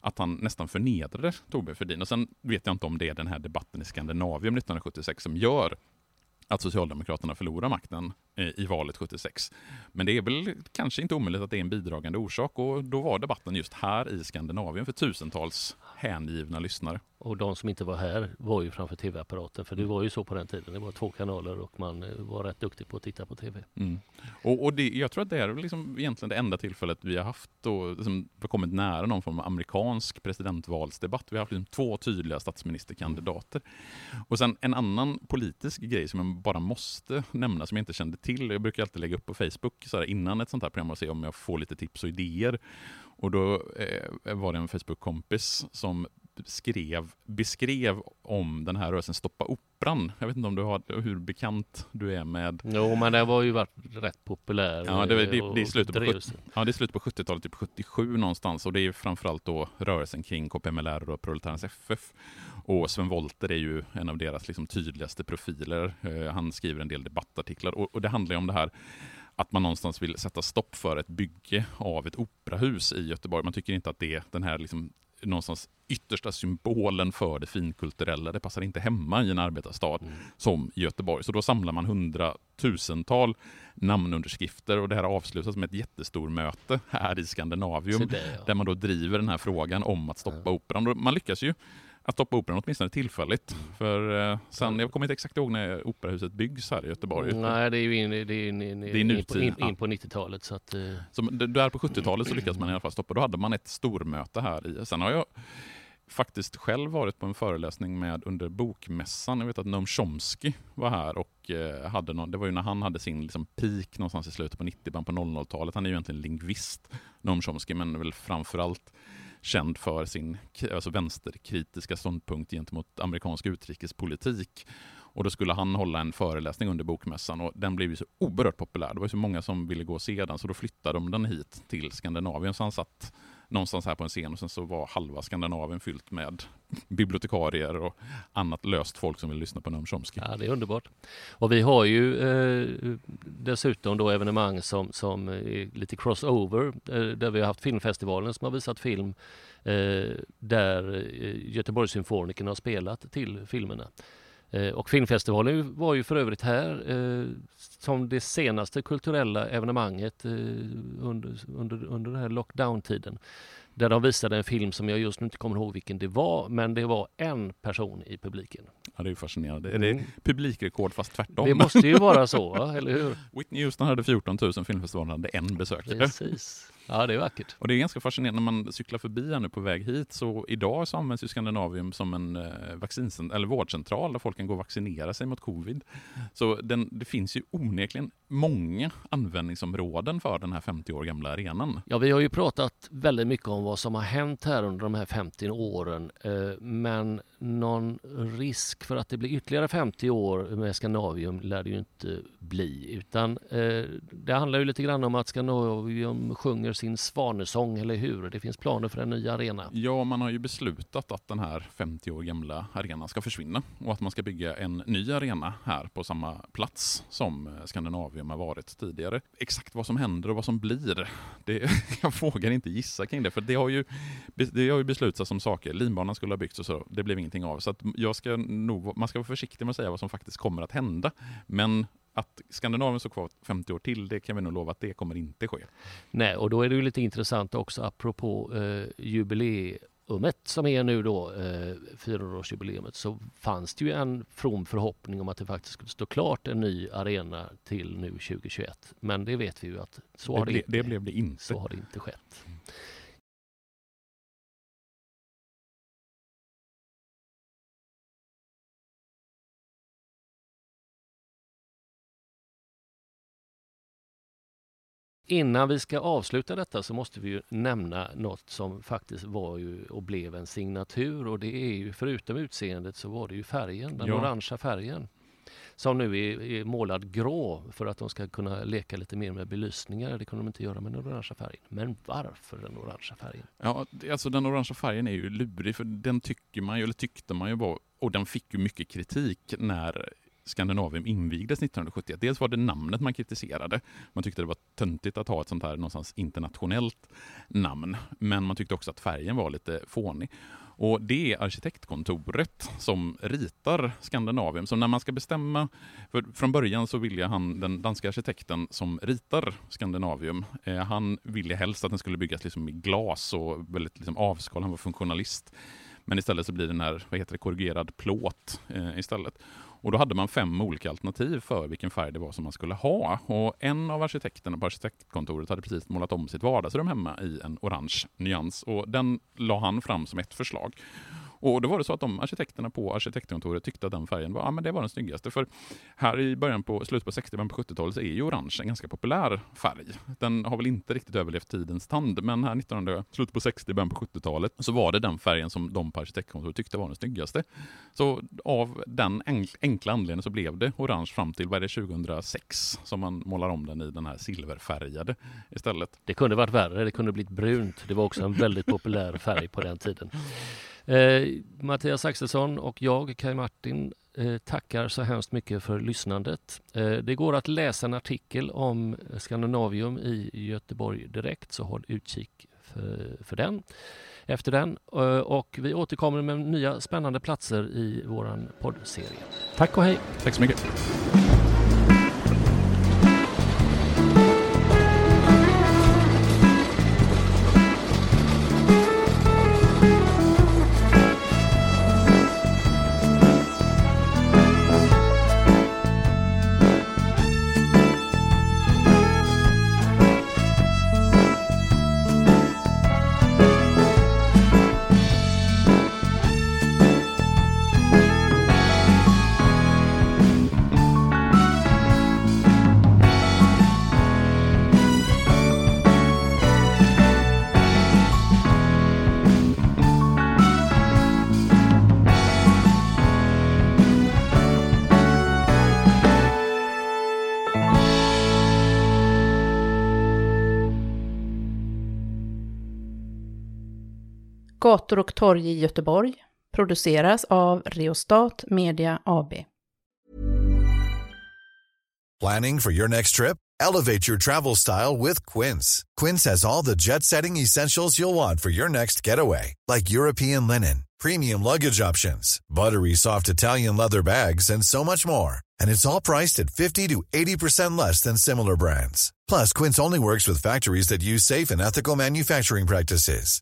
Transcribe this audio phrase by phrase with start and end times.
[0.02, 2.02] att han nästan förnedrade Torbjörn Fälldin.
[2.02, 5.38] Och sen vet jag inte om det är den här debatten i Skandinavium 1976 som
[5.38, 5.76] gör
[6.54, 9.52] att Socialdemokraterna förlorar makten eh, i valet 76.
[9.92, 13.02] Men det är väl kanske inte omöjligt att det är en bidragande orsak och då
[13.02, 17.00] var debatten just här i Skandinavien för tusentals hängivna lyssnare.
[17.18, 20.24] Och de som inte var här var ju framför tv-apparaten för det var ju så
[20.24, 20.74] på den tiden.
[20.74, 23.64] Det var två kanaler och man eh, var rätt duktig på att titta på tv.
[23.76, 24.00] Mm.
[24.44, 27.24] Och, och det, jag tror att det är liksom egentligen det enda tillfället vi har
[27.24, 27.88] haft då,
[28.42, 31.28] har kommit nära någon form av amerikansk presidentvalsdebatt.
[31.30, 33.62] Vi har haft liksom två tydliga statsministerkandidater.
[34.28, 38.18] Och sen en annan politisk grej som jag bara måste nämna som jag inte kände
[38.18, 38.50] till.
[38.52, 40.98] Jag brukar alltid lägga upp på Facebook så här, innan ett sånt här program och
[40.98, 42.60] se om jag får lite tips och idéer.
[43.24, 46.08] Och då eh, var det en Facebook-kompis som
[46.46, 50.12] skrev, beskrev om den här rörelsen Stoppa Operan.
[50.20, 52.62] Jag vet inte om du har, hur bekant du är med...
[52.64, 54.86] Jo, men det var ju varit rätt populär.
[54.86, 57.56] Ja, det, det, det, är slutet på 70, ja, det är slutet på 70-talet, typ
[57.56, 58.66] 77 någonstans.
[58.66, 62.14] Och det är framförallt då rörelsen kring KPMLR och Proletärens FF.
[62.66, 65.94] Och Sven Wollter är ju en av deras liksom, tydligaste profiler.
[66.02, 68.72] Eh, han skriver en del debattartiklar och, och det handlar ju om det här
[69.36, 73.44] att man någonstans vill sätta stopp för ett bygge av ett operahus i Göteborg.
[73.44, 74.94] Man tycker inte att det är den här liksom
[75.26, 78.32] någonstans yttersta symbolen för det finkulturella.
[78.32, 80.14] Det passar inte hemma i en arbetarstad mm.
[80.38, 81.24] som Göteborg.
[81.24, 83.36] Så då samlar man hundratusental
[83.74, 88.44] namnunderskrifter och det här avslutas med ett jättestor möte här i Skandinavium det, ja.
[88.46, 90.52] där man då driver den här frågan om att stoppa ja.
[90.52, 91.04] operan.
[91.04, 91.54] Man lyckas ju
[92.04, 93.56] att stoppa operan åtminstone tillfälligt.
[93.78, 97.34] För eh, sen, jag kommer inte exakt ihåg när operahuset byggs här i Göteborg.
[97.34, 99.88] Nej, det är ju in, det är in, in, det är in, på, in på
[99.88, 100.44] 90-talet.
[100.44, 100.80] Så att, eh.
[101.12, 103.14] så där på 70-talet så lyckades man i alla fall stoppa.
[103.14, 104.86] Då hade man ett stormöte här i.
[104.86, 105.26] Sen har jag
[106.08, 109.40] faktiskt själv varit på en föreläsning med under bokmässan.
[109.40, 112.62] Jag vet att Noam Chomsky var här och eh, hade någon, det var ju när
[112.62, 115.76] han hade sin liksom peak någonstans i slutet på 90 på 00-talet.
[115.76, 116.88] Han är ju egentligen lingvist,
[117.22, 118.94] Noam Chomsky, men väl framförallt
[119.44, 120.38] känd för sin
[120.74, 124.68] alltså vänsterkritiska ståndpunkt gentemot amerikansk utrikespolitik.
[125.16, 128.58] Och då skulle han hålla en föreläsning under bokmässan och den blev ju så oerhört
[128.58, 128.94] populär.
[128.94, 131.26] Det var så många som ville gå och se den så då flyttade de den
[131.26, 132.54] hit till Skandinavien.
[132.54, 133.14] Så han satt
[133.48, 136.44] någonstans här på en scen och sen så var halva Skandinavien fyllt med
[136.88, 137.98] bibliotekarier och
[138.34, 140.22] annat löst folk som vill lyssna på Noam Chomsky.
[140.24, 140.90] Ja, det är underbart.
[141.32, 142.68] Och vi har ju eh,
[143.26, 148.46] dessutom då evenemang som, som är lite crossover eh, där vi har haft filmfestivalen som
[148.46, 149.14] har visat film
[149.64, 153.88] eh, där eh, Göteborgssymfonikerna har spelat till filmerna.
[154.54, 160.32] Eh, och filmfestivalen var ju för övrigt här eh, som det senaste kulturella evenemanget eh,
[161.02, 163.18] under, under, under den här lockdown-tiden.
[163.74, 166.50] Där de visade en film som jag just nu inte kommer ihåg vilken det var,
[166.50, 168.66] men det var en person i publiken.
[168.98, 169.72] Ja, det är fascinerande.
[169.72, 170.04] Är det mm.
[170.24, 171.48] publikrekord fast tvärtom?
[171.48, 173.18] Det måste ju vara så, eller hur?
[173.32, 175.98] Whitney Houston hade 14 000, filmfestivalen hade en besökare.
[175.98, 176.72] Precis.
[176.88, 177.56] Ja, det är vackert.
[177.60, 180.14] Och det är ganska fascinerande när man cyklar förbi här nu på väg hit.
[180.14, 184.48] Så idag så används ju Skandinavium som en eh, vaccincent eller vårdcentral där folk kan
[184.48, 185.84] gå och vaccinera sig mot covid.
[186.34, 191.82] Så den, det finns ju onekligen många användningsområden för den här 50 år gamla arenan.
[191.86, 194.94] Ja, vi har ju pratat väldigt mycket om vad som har hänt här under de
[194.94, 196.12] här 50 åren.
[196.24, 198.00] Eh, men någon
[198.38, 202.94] risk för att det blir ytterligare 50 år med Skandinavium lär det ju inte bli.
[202.94, 208.30] Utan eh, det handlar ju lite grann om att Skandinavium sjunger sin svanesång, eller hur?
[208.30, 209.70] Det finns planer för en ny arena.
[209.72, 213.94] Ja, man har ju beslutat att den här 50 år gamla arenan ska försvinna och
[213.94, 218.30] att man ska bygga en ny arena här på samma plats som eh, Scandinavium Skandinavium
[218.30, 219.22] har varit tidigare.
[219.40, 221.10] Exakt vad som händer och vad som blir,
[221.44, 221.70] det,
[222.02, 223.84] jag vågar inte gissa kring det, för det har ju,
[224.36, 225.74] det har ju beslutats om saker.
[225.74, 227.60] Linbanan skulle ha byggts och så, det blev ingenting av.
[227.60, 230.38] Så att jag ska nog, man ska vara försiktig med att säga vad som faktiskt
[230.38, 231.12] kommer att hända.
[231.48, 234.94] Men att Skandinavien står kvar 50 år till, det kan vi nog lova att det
[234.94, 235.58] kommer inte ske.
[236.12, 241.04] Nej, och då är det ju lite intressant också apropå eh, jubileumet som är nu
[241.04, 245.90] då, eh, 400-årsjubileumet, så fanns det ju en from förhoppning om att det faktiskt skulle
[245.90, 248.94] stå klart en ny arena till nu 2021.
[249.00, 251.12] Men det vet vi ju att så, det har, det, ble, inte, det blev det
[251.12, 251.44] inte.
[251.44, 252.46] Så har det inte skett.
[265.26, 269.86] Innan vi ska avsluta detta så måste vi ju nämna något som faktiskt var ju
[269.86, 273.98] och blev en signatur och det är ju förutom utseendet så var det ju färgen,
[273.98, 274.14] den ja.
[274.14, 275.08] orangea färgen
[275.76, 279.48] som nu är, är, målad grå för att de ska kunna leka lite mer med
[279.48, 280.18] belysningar.
[280.18, 281.62] Det kunde de inte göra med den orangea färgen.
[281.70, 283.48] Men varför den orangea färgen?
[283.58, 287.34] Ja, alltså den orangea färgen är ju lurig för den tycker man ju, eller tyckte
[287.34, 290.14] man ju var, och den fick ju mycket kritik när
[290.46, 292.22] Skandinavium invigdes 1971.
[292.22, 293.82] Dels var det namnet man kritiserade.
[294.14, 297.08] Man tyckte det var töntigt att ha ett sånt här någonstans internationellt
[297.48, 297.98] namn.
[298.20, 300.30] Men man tyckte också att färgen var lite fånig.
[300.76, 304.68] Och det är arkitektkontoret som ritar Skandinavium.
[304.68, 305.70] Så när man ska bestämma,
[306.12, 311.56] för från början så ville han, den danska arkitekten som ritar Skandinavium, eh, han ville
[311.56, 315.54] helst att den skulle byggas liksom i glas och väldigt liksom avskal, han var funktionalist.
[316.06, 319.40] Men istället så blir den här, vad heter det, korrigerad plåt eh, istället.
[319.84, 322.74] Och då hade man fem olika alternativ för vilken färg det var som man skulle
[322.74, 323.20] ha.
[323.26, 327.58] Och en av arkitekterna på arkitektkontoret hade precis målat om sitt vardagsrum hemma i en
[327.62, 328.64] orange nyans.
[328.64, 330.76] Och den la han fram som ett förslag.
[331.44, 334.42] Och då var det så att de arkitekterna på arkitektkontoret tyckte att den färgen var,
[334.42, 335.32] ja, men det var den snyggaste.
[335.32, 335.48] För
[335.96, 338.68] här i början på slutet på 60 början på 70-talet så är ju orange en
[338.68, 339.86] ganska populär färg.
[340.20, 343.90] Den har väl inte riktigt överlevt tidens tand, men här 1900, slutet på 60 början
[343.90, 347.44] på 70-talet så var det den färgen som de på arkitektkontoret tyckte var den snyggaste.
[347.94, 349.24] Så av den
[349.62, 353.50] enkla anledningen så blev det orange fram till, vad är det, 2006 som man målar
[353.50, 355.16] om den i den här silverfärgade
[355.50, 356.00] istället.
[356.06, 357.86] Det kunde varit värre, det kunde blivit brunt.
[357.88, 360.10] Det var också en väldigt populär färg på den tiden.
[360.86, 361.28] Eh,
[361.60, 366.62] Mattias Axelsson och jag, Kaj Martin, eh, tackar så hemskt mycket för lyssnandet.
[366.74, 372.48] Eh, det går att läsa en artikel om Skandinavium i Göteborg direkt, så håll utkik
[372.62, 373.64] för, för den
[374.26, 374.78] efter den.
[374.94, 379.20] Eh, och vi återkommer med nya spännande platser i vår poddserie.
[379.58, 380.00] Tack och hej!
[380.24, 380.66] Tack så mycket!
[434.74, 436.14] Gator och torg i Göteborg
[436.56, 439.46] produceras av Reostat Media AB.
[442.20, 443.38] Planning for your next trip?
[443.60, 445.84] Elevate your travel style with Quince.
[446.02, 450.84] Quince has all the jet-setting essentials you'll want for your next getaway, like European linen,
[451.00, 455.36] premium luggage options, buttery soft Italian leather bags, and so much more.
[455.60, 459.14] And it's all priced at 50 to 80% less than similar brands.
[459.28, 463.42] Plus, Quince only works with factories that use safe and ethical manufacturing practices.